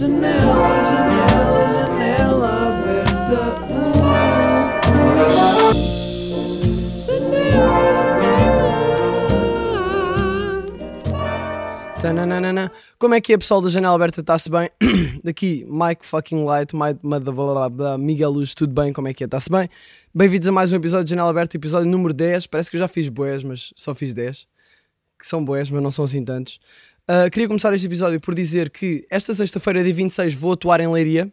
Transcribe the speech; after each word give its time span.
Janela, 0.00 0.32
janela, 0.88 1.60
janela 1.76 2.48
aberta. 2.68 3.36
Janela. 12.00 12.72
Como 12.98 13.14
é 13.14 13.20
que 13.20 13.34
é, 13.34 13.36
pessoal 13.36 13.60
da 13.60 13.68
Janela 13.68 13.94
Aberta? 13.94 14.22
Está-se 14.22 14.50
bem? 14.50 14.70
Daqui, 15.22 15.66
Mike 15.68 16.06
fucking 16.06 16.46
Light, 16.46 16.74
Mike, 16.74 17.00
Miguel 17.98 18.30
Luz, 18.30 18.54
tudo 18.54 18.72
bem? 18.72 18.94
Como 18.94 19.06
é 19.06 19.12
que 19.12 19.24
é? 19.24 19.26
Está-se 19.26 19.50
bem? 19.50 19.68
Bem-vindos 20.14 20.48
a 20.48 20.52
mais 20.52 20.72
um 20.72 20.76
episódio 20.76 21.04
de 21.04 21.10
Janela 21.10 21.28
Aberta, 21.28 21.58
episódio 21.58 21.90
número 21.90 22.14
10. 22.14 22.46
Parece 22.46 22.70
que 22.70 22.78
eu 22.78 22.80
já 22.80 22.88
fiz 22.88 23.10
boés, 23.10 23.44
mas 23.44 23.70
só 23.76 23.94
fiz 23.94 24.14
10. 24.14 24.48
Que 25.18 25.26
são 25.26 25.44
boés, 25.44 25.68
mas 25.68 25.82
não 25.82 25.90
são 25.90 26.06
assim 26.06 26.24
tantos. 26.24 26.58
Ah, 27.06 27.28
queria 27.30 27.48
começar 27.48 27.72
este 27.74 27.86
episódio 27.86 28.20
por 28.20 28.34
dizer 28.34 28.70
que 28.70 29.06
esta 29.10 29.34
sexta-feira, 29.34 29.82
dia 29.82 29.92
26, 29.94 30.34
vou 30.34 30.52
atuar 30.52 30.80
em 30.80 30.88
Leiria. 30.88 31.32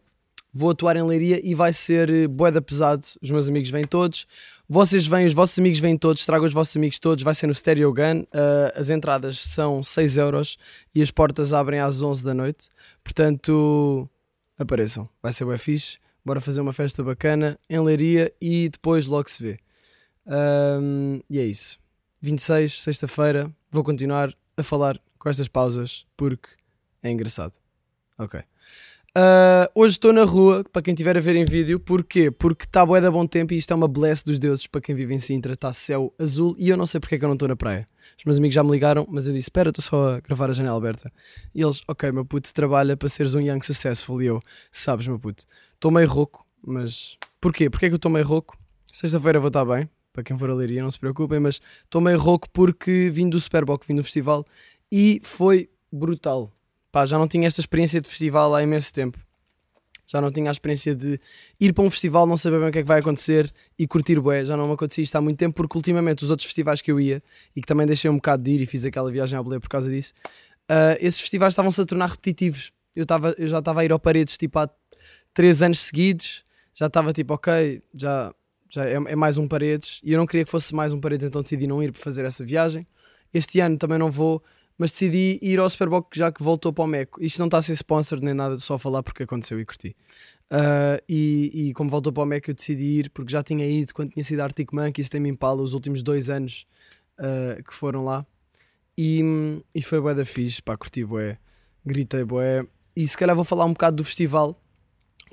Vou 0.53 0.71
atuar 0.71 0.95
em 0.95 1.03
Leiria 1.03 1.39
e 1.44 1.53
vai 1.53 1.71
ser 1.71 2.09
eh, 2.09 2.27
boeda 2.27 2.59
pesado. 2.62 3.05
Os 3.21 3.30
meus 3.30 3.48
amigos 3.48 3.70
vêm 3.70 3.84
todos. 3.84 4.25
Vocês 4.67 5.05
vêm, 5.05 5.27
os 5.27 5.34
vossos 5.34 5.59
amigos 5.59 5.77
vêm 5.80 5.95
todos. 5.95 6.25
Trago 6.25 6.45
os 6.45 6.53
vossos 6.53 6.75
amigos 6.75 6.98
todos. 6.98 7.23
Vai 7.23 7.35
ser 7.35 7.45
no 7.45 7.53
Stereo 7.53 7.94
Gun. 7.94 8.23
Ah, 8.34 8.73
as 8.75 8.89
entradas 8.89 9.38
são 9.38 9.84
6 9.84 10.17
euros 10.17 10.58
e 10.95 11.02
as 11.02 11.11
portas 11.11 11.53
abrem 11.53 11.80
às 11.80 12.02
11 12.02 12.23
da 12.23 12.34
noite. 12.34 12.70
Portanto, 13.03 14.09
apareçam. 14.58 15.08
Vai 15.22 15.31
ser 15.31 15.45
bem 15.45 15.58
fixe. 15.59 15.97
Bora 16.25 16.41
fazer 16.41 16.59
uma 16.61 16.73
festa 16.73 17.03
bacana 17.03 17.59
em 17.70 17.80
Leiria 17.80 18.34
e 18.41 18.67
depois 18.70 19.05
logo 19.05 19.30
se 19.30 19.44
vê. 19.44 19.59
Ahm, 20.25 21.20
e 21.30 21.39
é 21.39 21.45
isso. 21.45 21.77
26, 22.20 22.81
sexta-feira, 22.81 23.52
vou 23.70 23.84
continuar 23.84 24.34
a 24.58 24.63
falar 24.63 24.99
com 25.27 25.30
estas 25.30 25.49
pausas 25.49 26.05
porque 26.16 26.48
é 27.04 27.12
engraçado. 27.12 27.54
Ok. 28.17 28.40
Ah, 29.13 29.70
hoje 29.76 29.94
estou 29.94 30.13
na 30.13 30.23
rua, 30.23 30.63
para 30.72 30.81
quem 30.81 30.94
estiver 30.94 31.17
a 31.17 31.20
ver 31.20 31.36
em 31.36 31.44
vídeo, 31.44 31.80
porquê? 31.81 32.31
Porque 32.31 32.64
está 32.64 32.86
bué 32.86 33.02
da 33.02 33.11
bom 33.11 33.28
tempo 33.28 33.53
e 33.53 33.58
isto 33.58 33.72
é 33.73 33.75
uma 33.75 33.89
bless 33.89 34.23
dos 34.23 34.39
deuses 34.39 34.67
para 34.67 34.80
quem 34.80 34.95
vive 34.95 35.14
em 35.14 35.20
Sintra, 35.20 35.53
está 35.53 35.73
céu 35.73 36.14
azul 36.17 36.55
e 36.58 36.70
eu 36.70 36.78
não 36.78 36.86
sei 36.86 37.02
porque 37.02 37.16
é 37.16 37.17
que 37.17 37.25
eu 37.25 37.28
não 37.28 37.33
estou 37.33 37.50
na 37.50 37.58
praia. 37.58 37.89
Os 38.17 38.23
meus 38.23 38.38
amigos 38.38 38.55
já 38.55 38.64
me 38.64 38.72
ligaram, 38.72 39.05
mas 39.09 39.28
eu 39.28 39.33
disse: 39.33 39.48
Espera, 39.48 39.70
estou 39.70 39.83
só 39.83 40.16
a 40.16 40.20
gravar 40.22 40.50
a 40.50 40.53
janela 40.53 40.78
aberta. 40.78 41.11
E 41.53 41.61
eles: 41.61 41.81
Ok, 41.89 42.09
meu 42.11 42.23
puto, 42.23 42.53
trabalha 42.53 42.95
para 42.95 43.09
seres 43.09 43.33
um 43.33 43.42
young 43.42 43.61
successful. 43.61 44.22
E 44.22 44.28
eu: 44.28 44.39
Sabes, 44.72 45.08
meu 45.08 45.20
puto, 45.20 45.45
estou 45.73 45.92
meio 45.92 46.08
rouco, 46.08 46.48
mas 46.66 47.17
porquê? 47.42 47.70
Porquê 47.70 47.88
é 47.88 47.89
que 47.89 47.95
eu 47.95 47.98
estou 47.98 48.09
meio 48.09 48.25
rouco? 48.25 48.58
Sexta-feira 48.94 49.39
vou 49.39 49.50
estar 49.50 49.66
bem, 49.66 49.89
para 50.17 50.23
quem 50.23 50.36
for 50.36 50.50
a 50.50 50.55
leiria, 50.55 50.81
não 50.81 50.89
se 50.89 51.00
preocupem, 51.00 51.39
mas 51.39 51.61
estou 51.83 52.02
meio 52.02 52.17
rouco 52.17 52.50
porque 52.52 53.11
vim 53.14 53.30
do 53.30 53.39
Superboc, 53.39 53.86
vim 53.86 53.95
do 53.95 54.03
festival 54.03 54.44
e 54.91 55.19
foi 55.23 55.69
brutal. 55.91 56.52
Pá, 56.91 57.05
já 57.05 57.17
não 57.17 57.27
tinha 57.27 57.47
esta 57.47 57.61
experiência 57.61 58.02
de 58.02 58.07
festival 58.07 58.53
há 58.55 58.63
imenso 58.63 58.93
tempo. 58.93 59.19
Já 60.05 60.21
não 60.21 60.31
tinha 60.31 60.49
a 60.49 60.53
experiência 60.53 60.95
de 60.95 61.19
ir 61.59 61.73
para 61.73 61.83
um 61.83 61.91
festival, 61.91 62.25
não 62.25 62.38
saber 62.38 62.59
bem 62.59 62.69
o 62.69 62.71
que 62.71 62.80
é 62.80 62.81
que 62.81 62.88
vai 62.88 62.99
acontecer 62.99 63.52
e 63.77 63.85
curtir 63.85 64.19
bué. 64.21 64.45
Já 64.45 64.55
não 64.55 64.67
me 64.67 64.73
acontecia 64.73 65.03
isto 65.03 65.15
há 65.17 65.21
muito 65.21 65.38
tempo, 65.38 65.53
porque 65.53 65.77
ultimamente 65.77 66.23
os 66.23 66.31
outros 66.31 66.45
festivais 66.45 66.81
que 66.81 66.89
eu 66.89 66.99
ia 66.99 67.21
e 67.53 67.59
que 67.59 67.67
também 67.67 67.85
deixei 67.85 68.09
um 68.09 68.15
bocado 68.15 68.41
de 68.43 68.52
ir 68.52 68.61
e 68.61 68.65
fiz 68.65 68.85
aquela 68.85 69.11
viagem 69.11 69.38
à 69.38 69.43
boleia 69.43 69.59
por 69.59 69.67
causa 69.67 69.91
disso, 69.91 70.13
ah, 70.69 70.97
esses 70.99 71.19
festivais 71.19 71.53
estavam-se 71.53 71.80
a 71.81 71.85
tornar 71.85 72.09
repetitivos. 72.09 72.71
Eu, 72.95 73.03
estava 73.03 73.35
eu 73.38 73.47
já 73.47 73.59
estava 73.59 73.81
a 73.81 73.85
ir 73.85 73.91
ao 73.91 73.99
Paredes 73.99 74.38
tipo 74.38 74.58
há 74.59 74.69
3 75.33 75.61
anos 75.61 75.80
seguidos, 75.80 76.43
já 76.73 76.88
estava 76.88 77.13
tipo, 77.13 77.33
ok, 77.33 77.81
já, 77.93 78.33
já 78.69 78.85
é, 78.85 78.93
é 78.93 79.15
mais 79.15 79.38
um 79.38 79.47
Paredes 79.47 79.99
e 80.03 80.13
eu 80.13 80.17
não 80.17 80.25
queria 80.25 80.45
que 80.45 80.52
fosse 80.52 80.73
mais 80.73 80.93
um 80.93 80.99
Paredes, 80.99 81.27
então 81.27 81.41
decidi 81.41 81.67
não 81.67 81.81
ir 81.83 81.91
para 81.91 82.02
fazer 82.02 82.25
essa 82.25 82.45
viagem. 82.45 82.88
Este 83.33 83.59
ano 83.59 83.77
também 83.77 83.99
não 83.99 84.09
vou, 84.09 84.41
mas 84.78 84.92
decidi 84.92 85.39
ir 85.42 85.59
ao 85.59 85.70
Superboc 85.70 86.16
já 86.16 86.31
que 86.31 86.44
voltou 86.44 86.72
para 86.72 86.83
o 86.83 86.88
Meco. 86.88 87.23
Isto 87.23 87.39
não 87.39 87.47
está 87.47 87.58
a 87.58 87.61
ser 87.61 87.73
sponsor 87.73 88.20
nem 88.22 88.33
nada, 88.33 88.58
só 88.59 88.78
falar 88.78 89.02
porque 89.02 89.23
aconteceu 89.23 89.59
e 89.59 89.66
curti. 89.66 89.95
Ah, 90.50 91.02
e, 91.09 91.70
e 91.70 91.73
como 91.73 91.89
voltou 91.89 92.14
para 92.14 92.23
o 92.23 92.25
Meco, 92.25 92.52
eu 92.52 92.56
decidi 92.56 93.00
ir 93.00 93.09
porque 93.09 93.31
já 93.31 93.44
tinha 93.44 93.66
ido 93.66 93.94
quando 93.94 94.11
tinha 94.11 94.23
sido 94.23 94.42
Arctic 94.42 94.72
Monkeys, 94.72 95.09
tem 95.09 95.25
Impala, 95.27 95.61
os 95.61 95.73
últimos 95.73 96.04
dois 96.04 96.30
anos 96.30 96.65
ah, 97.17 97.58
que 97.65 97.73
foram 97.73 98.04
lá. 98.05 98.26
E, 98.98 99.21
e 99.76 99.82
foi 99.82 100.02
bué 100.02 100.15
da 100.15 100.26
fixe, 100.26 100.61
pá, 100.61 100.76
curti 100.76 101.04
bué, 101.04 101.38
gritei 101.86 102.23
bué. 102.23 102.65
E 102.95 103.08
se 103.08 103.17
calhar 103.17 103.36
vou 103.36 103.45
falar 103.45 103.65
um 103.65 103.73
bocado 103.73 103.98
do 103.98 104.04
festival, 104.04 104.59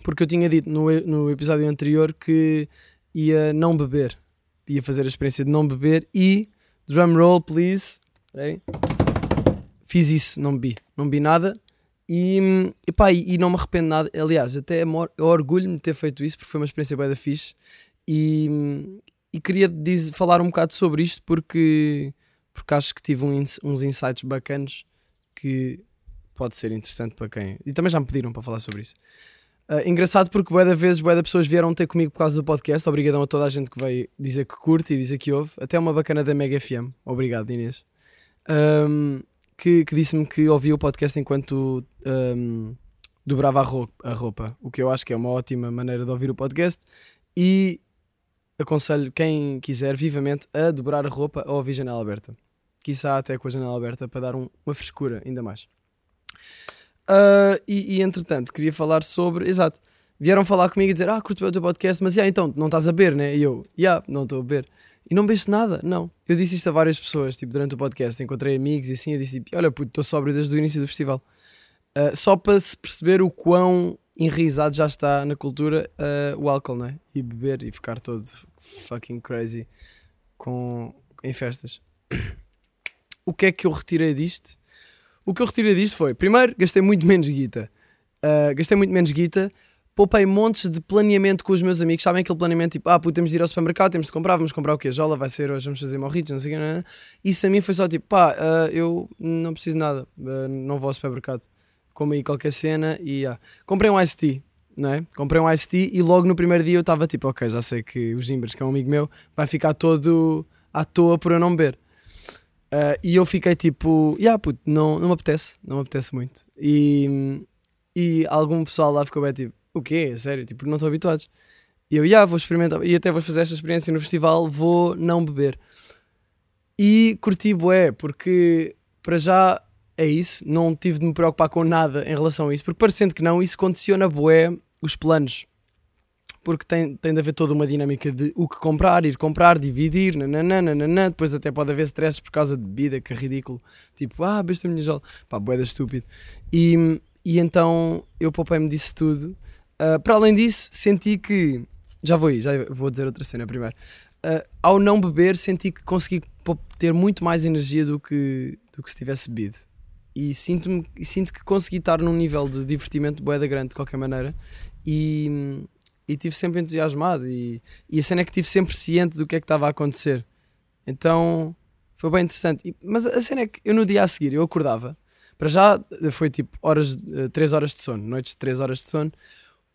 porque 0.03 0.22
eu 0.22 0.26
tinha 0.26 0.49
dito 0.49 0.69
no, 0.69 0.91
no 1.00 1.31
episódio 1.31 1.66
anterior 1.66 2.12
que 2.12 2.69
ia 3.15 3.53
não 3.53 3.76
beber, 3.76 4.19
ia 4.69 4.82
fazer 4.82 5.03
a 5.03 5.09
experiência 5.09 5.44
de 5.44 5.50
não 5.50 5.66
beber 5.66 6.06
e 6.15 6.49
drum 6.87 7.15
roll, 7.15 7.41
please. 7.41 8.00
Espera. 8.26 8.94
Fiz 9.94 10.10
isso, 10.10 10.41
não 10.41 10.59
bebi, 10.59 10.75
não 10.97 11.05
bebi 11.05 11.21
nada 11.21 11.56
e, 12.09 12.72
e, 12.84 12.91
pá, 12.91 13.12
e, 13.12 13.34
e 13.34 13.38
não 13.38 13.49
me 13.49 13.55
arrependo 13.55 13.87
nada. 13.87 14.10
Aliás, 14.12 14.56
até 14.56 14.81
é 14.81 14.82
eu 14.82 15.25
orgulho-me 15.25 15.77
de 15.77 15.82
ter 15.82 15.94
feito 15.94 16.25
isso 16.25 16.37
porque 16.37 16.50
foi 16.50 16.60
uma 16.60 16.65
experiência 16.65 16.97
bem 16.97 17.09
da 17.09 17.15
fixe 17.15 17.55
e, 18.09 18.99
e 19.32 19.41
queria 19.41 19.69
diz- 19.69 20.10
falar 20.10 20.41
um 20.41 20.47
bocado 20.47 20.72
sobre 20.72 21.00
isto 21.05 21.22
porque, 21.25 22.12
porque 22.53 22.75
acho 22.75 22.93
que 22.93 23.00
tive 23.00 23.25
um 23.25 23.44
uns 23.62 23.84
insights 23.84 24.25
bacanos 24.25 24.84
que 25.32 25.78
pode 26.34 26.56
ser 26.56 26.72
interessante 26.72 27.15
para 27.15 27.28
quem. 27.28 27.56
E 27.65 27.72
também 27.72 27.88
já 27.88 28.00
me 28.00 28.06
pediram 28.06 28.32
para 28.32 28.43
falar 28.43 28.59
sobre 28.59 28.82
isso. 28.82 28.94
Ah, 29.69 29.88
engraçado 29.88 30.28
porque 30.28 30.53
bué 30.53 30.65
da 30.65 30.75
vezes, 30.75 31.00
bué 31.00 31.15
da 31.15 31.22
pessoas 31.22 31.47
vieram 31.47 31.72
ter 31.72 31.87
comigo 31.87 32.11
por 32.11 32.19
causa 32.19 32.34
do 32.34 32.43
podcast. 32.43 32.88
Obrigadão 32.88 33.22
a 33.22 33.28
toda 33.28 33.44
a 33.44 33.49
gente 33.49 33.71
que 33.71 33.81
veio 33.81 34.09
dizer 34.19 34.44
que 34.44 34.56
curte 34.56 34.93
e 34.93 34.97
dizer 34.99 35.19
que 35.19 35.31
ouve. 35.32 35.53
Até 35.61 35.78
uma 35.78 35.93
bacana 35.93 36.25
da 36.25 36.34
Mega 36.34 36.59
FM. 36.59 36.91
Obrigado, 37.05 37.49
Inês. 37.53 37.84
Ahm, 38.49 39.21
que, 39.56 39.84
que 39.84 39.94
disse-me 39.94 40.26
que 40.26 40.48
ouvia 40.48 40.75
o 40.75 40.78
podcast 40.78 41.19
enquanto 41.19 41.84
ahm, 42.04 42.75
dobrava 43.26 43.60
a 43.60 43.62
roupa, 43.62 43.94
a 44.03 44.12
roupa. 44.15 44.56
O 44.60 44.70
que 44.70 44.82
eu 44.82 44.91
acho 44.91 45.04
que 45.04 45.12
é 45.12 45.16
uma 45.16 45.31
ótima 45.31 45.70
maneira 45.70 46.04
de 46.04 46.10
ouvir 46.10 46.31
o 46.31 46.34
podcast. 46.34 46.82
E 47.37 47.81
aconselho 48.59 49.10
quem 49.12 49.59
quiser 49.60 49.97
vivamente 49.97 50.47
a 50.53 50.70
dobrar 50.70 51.04
a 51.06 51.09
roupa 51.09 51.44
ou 51.47 51.56
ouvir 51.56 51.72
janela 51.72 52.00
aberta. 52.00 52.37
Quiçá 52.84 53.16
até 53.16 53.37
com 53.38 53.48
a 53.48 53.50
janela 53.50 53.76
aberta 53.76 54.06
para 54.06 54.20
dar 54.20 54.34
um- 54.37 54.48
uma 54.66 54.75
frescura 54.75 55.22
ainda 55.25 55.43
mais. 55.43 55.66
Ah, 57.09 57.59
e, 57.66 57.97
e, 57.97 58.03
entretanto, 58.03 58.53
queria 58.53 58.72
falar 58.72 59.03
sobre. 59.03 59.48
Exato. 59.48 59.81
Vieram 60.19 60.44
falar 60.44 60.70
comigo 60.70 60.91
e 60.91 60.93
dizer: 60.93 61.09
Ah, 61.09 61.20
curto 61.20 61.41
bem 61.41 61.48
o 61.48 61.53
teu 61.53 61.62
podcast, 61.62 62.03
mas 62.03 62.14
yeah, 62.16 62.28
então, 62.28 62.53
não 62.56 62.66
estás 62.66 62.87
a 62.88 62.93
beber, 62.93 63.14
né? 63.14 63.37
E 63.37 63.43
eu: 63.43 63.64
Yeah, 63.78 64.03
não 64.09 64.22
estou 64.22 64.41
a 64.41 64.43
beber. 64.43 64.66
E 65.10 65.15
não 65.15 65.26
bebeste 65.26 65.50
nada? 65.50 65.81
Não. 65.82 66.10
Eu 66.26 66.34
disse 66.37 66.56
isto 66.56 66.69
a 66.69 66.72
várias 66.72 66.98
pessoas, 66.98 67.37
tipo, 67.37 67.53
durante 67.53 67.75
o 67.75 67.78
podcast. 67.78 68.22
Encontrei 68.22 68.56
amigos 68.56 68.88
e 68.88 68.92
assim, 68.92 69.12
eu 69.12 69.19
disse: 69.19 69.41
tipo, 69.41 69.56
Olha, 69.56 69.70
puto, 69.70 69.88
estou 69.88 70.04
sóbrio 70.04 70.32
desde 70.32 70.54
o 70.54 70.59
início 70.59 70.81
do 70.81 70.87
festival. 70.87 71.22
Ah, 71.94 72.15
só 72.15 72.37
para 72.37 72.59
se 72.59 72.76
perceber 72.76 73.22
o 73.22 73.31
quão 73.31 73.98
enraizado 74.16 74.75
já 74.75 74.87
está 74.87 75.25
na 75.25 75.37
cultura 75.37 75.91
ah, 75.98 76.34
o 76.37 76.48
álcool, 76.48 76.76
né? 76.76 76.98
E 77.14 77.22
beber 77.22 77.62
e 77.62 77.70
ficar 77.70 78.00
todo 78.00 78.26
fucking 78.59 79.20
crazy 79.20 79.69
com, 80.37 80.94
em 81.22 81.32
festas. 81.32 81.81
O 83.26 83.32
que 83.32 83.47
é 83.47 83.53
que 83.53 83.66
eu 83.66 83.70
retirei 83.70 84.12
disto? 84.12 84.59
O 85.25 85.32
que 85.32 85.41
eu 85.41 85.47
retirei 85.47 85.75
disto 85.75 85.97
foi, 85.97 86.12
primeiro, 86.12 86.54
gastei 86.59 86.82
muito 86.82 87.06
menos 87.06 87.26
guita. 87.26 87.70
Ah, 88.22 88.53
gastei 88.53 88.76
muito 88.76 88.93
menos 88.93 89.12
guita, 89.12 89.50
poupei 89.94 90.27
montes 90.27 90.69
de 90.69 90.81
planeamento 90.81 91.44
com 91.44 91.53
os 91.53 91.62
meus 91.62 91.81
amigos. 91.81 92.03
Sabem 92.03 92.22
aquele 92.22 92.38
planeamento 92.38 92.72
tipo, 92.72 92.88
ah, 92.91 92.99
puto, 92.99 93.15
temos 93.15 93.31
de 93.31 93.37
ir 93.37 93.43
ao 93.43 93.49
supermercado, 93.49 93.93
temos 93.93 94.09
de 94.09 94.12
comprar, 94.12 94.37
vamos 94.37 94.53
comprar 94.53 94.75
o 94.75 94.78
quê? 94.78 94.91
Jola 94.91 95.16
vai 95.16 95.28
ser 95.28 95.50
hoje, 95.50 95.65
vamos 95.66 95.81
fazer 95.81 95.99
morritos, 95.99 96.32
não 96.32 96.38
sei 96.38 96.53
o 96.53 96.56
quê. 96.56 96.65
não, 96.65 96.75
não. 96.77 96.84
Isso 97.22 97.47
a 97.47 97.50
mim 97.50 97.60
foi 97.60 97.75
só 97.75 97.87
tipo, 97.87 98.06
pá, 98.09 98.34
ah, 98.38 98.69
eu 98.72 99.09
não 99.19 99.53
preciso 99.53 99.75
de 99.75 99.81
nada, 99.81 100.06
ah, 100.19 100.49
não 100.49 100.78
vou 100.78 100.88
ao 100.88 100.94
supermercado. 100.94 101.43
Como 101.93 102.12
aí 102.12 102.25
qualquer 102.25 102.53
cena 102.53 102.99
e 103.00 103.25
ah. 103.25 103.38
comprei 103.65 103.91
um 103.91 104.00
iced 104.00 104.19
tea. 104.19 104.43
Não 104.77 104.93
é? 104.93 105.06
Comprei 105.15 105.41
um 105.41 105.49
iced 105.49 105.69
tea 105.69 105.88
e 105.93 106.03
logo 106.03 106.26
no 106.26 106.34
primeiro 106.34 106.65
dia 106.65 106.75
eu 106.75 106.81
estava 106.81 107.06
tipo, 107.06 107.28
ok, 107.28 107.49
já 107.49 107.62
sei 107.62 107.82
que 107.82 108.15
o 108.16 108.21
Gimbers, 108.21 108.55
que 108.55 108.62
é 108.62 108.66
um 108.66 108.71
amigo 108.71 108.91
meu, 108.91 109.09
vai 109.37 109.47
ficar 109.47 109.72
todo 109.72 110.44
à 110.72 110.84
toa 110.84 111.16
por 111.16 111.31
eu 111.31 111.38
não 111.38 111.55
beber. 111.55 111.78
Ah, 112.72 112.99
e 113.05 113.15
eu 113.15 113.25
fiquei 113.25 113.55
tipo, 113.55 114.16
yeah, 114.19 114.37
puto, 114.37 114.59
não, 114.66 114.99
não 114.99 115.06
me 115.06 115.15
apetece, 115.15 115.55
não 115.62 115.76
me 115.76 115.82
apetece 115.82 116.12
muito. 116.12 116.44
E, 116.59 117.41
e 117.94 118.26
algum 118.29 118.64
pessoal 118.64 118.93
lá 118.93 119.06
ficou 119.06 119.23
bem 119.23 119.32
tipo, 119.32 119.55
o 119.75 119.82
quê? 119.82 120.17
Sério? 120.17 120.47
Tipo, 120.47 120.67
não 120.67 120.76
estão 120.76 120.88
habituados. 120.88 121.29
E 121.91 121.97
eu, 121.97 122.05
yeah, 122.05 122.25
vou 122.25 122.37
experimentar, 122.37 122.82
e 122.85 122.94
até 122.94 123.12
vou 123.12 123.21
fazer 123.21 123.43
esta 123.43 123.55
experiência 123.55 123.93
no 123.93 124.00
festival, 124.00 124.49
vou 124.49 124.97
não 124.97 125.25
beber. 125.25 125.59
E 126.79 127.19
curti 127.21 127.53
bué, 127.53 127.93
porque 127.93 128.75
para 129.03 129.19
já 129.19 129.62
é 129.97 130.06
isso, 130.06 130.44
não 130.47 130.75
tive 130.75 130.99
de 130.99 131.06
me 131.06 131.15
preocupar 131.15 131.49
com 131.49 131.62
nada 131.62 132.03
em 132.05 132.15
relação 132.15 132.49
a 132.49 132.55
isso, 132.55 132.65
porque 132.65 132.79
parecendo 132.79 133.15
que 133.15 133.23
não, 133.23 133.43
isso 133.43 133.56
condiciona 133.56 134.09
bué 134.09 134.56
os 134.81 134.97
planos. 134.97 135.47
Porque 136.43 136.65
tem, 136.67 136.97
tem 136.97 137.15
de 137.15 137.20
haver 137.20 137.32
toda 137.32 137.55
uma 137.55 137.67
dinâmica 137.67 138.12
de 138.12 138.32
o 138.37 138.47
que 138.47 138.59
comprar, 138.59 139.05
ir 139.06 139.17
comprar, 139.17 139.59
dividir, 139.59 140.15
nananã. 140.15 141.09
depois 141.09 141.32
até 141.32 141.50
pode 141.50 141.73
haver 141.73 141.85
stresses 141.85 142.20
por 142.20 142.31
causa 142.31 142.55
de 142.55 142.62
bebida, 142.62 143.00
que 143.00 143.15
é 143.15 143.17
ridículo. 143.17 143.62
Tipo, 143.94 144.23
ah, 144.25 144.43
besta 144.43 144.69
minha 144.69 144.82
jola. 144.82 145.00
Pá, 145.27 145.41
boeda 145.41 145.62
estúpido. 145.62 146.05
E, 146.53 147.00
e 147.25 147.38
então 147.38 148.05
eu 148.20 148.31
poupei-me 148.31 148.69
disso 148.69 148.94
tudo. 148.94 149.35
Ah, 149.79 149.99
para 149.99 150.15
além 150.15 150.35
disso, 150.35 150.69
senti 150.73 151.19
que. 151.19 151.62
Já 152.03 152.17
vou 152.17 152.31
ir, 152.31 152.43
já 152.43 152.50
vou 152.71 152.91
dizer 152.91 153.06
outra 153.06 153.25
cena 153.25 153.47
primeiro. 153.47 153.75
Ah, 154.23 154.44
ao 154.62 154.79
não 154.79 155.00
beber, 155.00 155.37
senti 155.37 155.73
que 155.73 155.82
consegui 155.85 156.23
ter 156.79 156.93
muito 156.93 157.25
mais 157.25 157.44
energia 157.44 157.85
do 157.85 157.99
que, 157.99 158.59
do 158.76 158.82
que 158.82 158.91
se 158.91 158.97
tivesse 158.97 159.31
bebido. 159.31 159.56
e 160.15 160.35
sinto-me 160.35 160.87
e 160.97 161.05
sinto 161.05 161.32
que 161.32 161.43
consegui 161.44 161.79
estar 161.79 162.00
num 162.03 162.12
nível 162.15 162.49
de 162.49 162.65
divertimento 162.65 163.23
boeda 163.23 163.47
grande 163.47 163.71
de 163.71 163.75
qualquer 163.76 163.97
maneira 163.97 164.35
e, 164.87 165.67
e 166.06 166.17
tive 166.17 166.35
sempre 166.37 166.61
entusiasmado 166.61 167.27
e, 167.27 167.62
e 167.88 167.99
a 167.99 168.03
cena 168.03 168.20
é 168.23 168.25
que 168.25 168.32
tive 168.32 168.47
sempre 168.49 168.77
ciente 168.77 169.17
do 169.17 169.27
que 169.27 169.37
é 169.37 169.41
que 169.41 169.44
estava 169.44 169.67
a 169.67 169.70
acontecer 169.70 170.25
então 170.87 171.55
foi 171.97 172.11
bem 172.11 172.25
interessante 172.25 172.61
E- 172.69 172.77
mas 172.82 173.06
a 173.06 173.20
cena 173.20 173.43
é 173.43 173.47
que 173.47 173.61
eu 173.65 173.75
no 173.75 173.87
dia 173.87 174.03
a 174.03 174.06
seguir 174.06 174.35
eu 174.35 174.43
acordava 174.43 174.97
para 175.38 175.49
já 175.49 175.81
foi 176.12 176.31
tipo 176.31 176.56
horas, 176.62 176.97
3 177.32 177.53
horas 177.53 177.75
de 177.75 177.82
sono 177.82 178.03
noites 178.05 178.32
de 178.32 178.38
3 178.38 178.61
horas 178.61 178.79
de 178.81 178.91
sono 178.91 179.12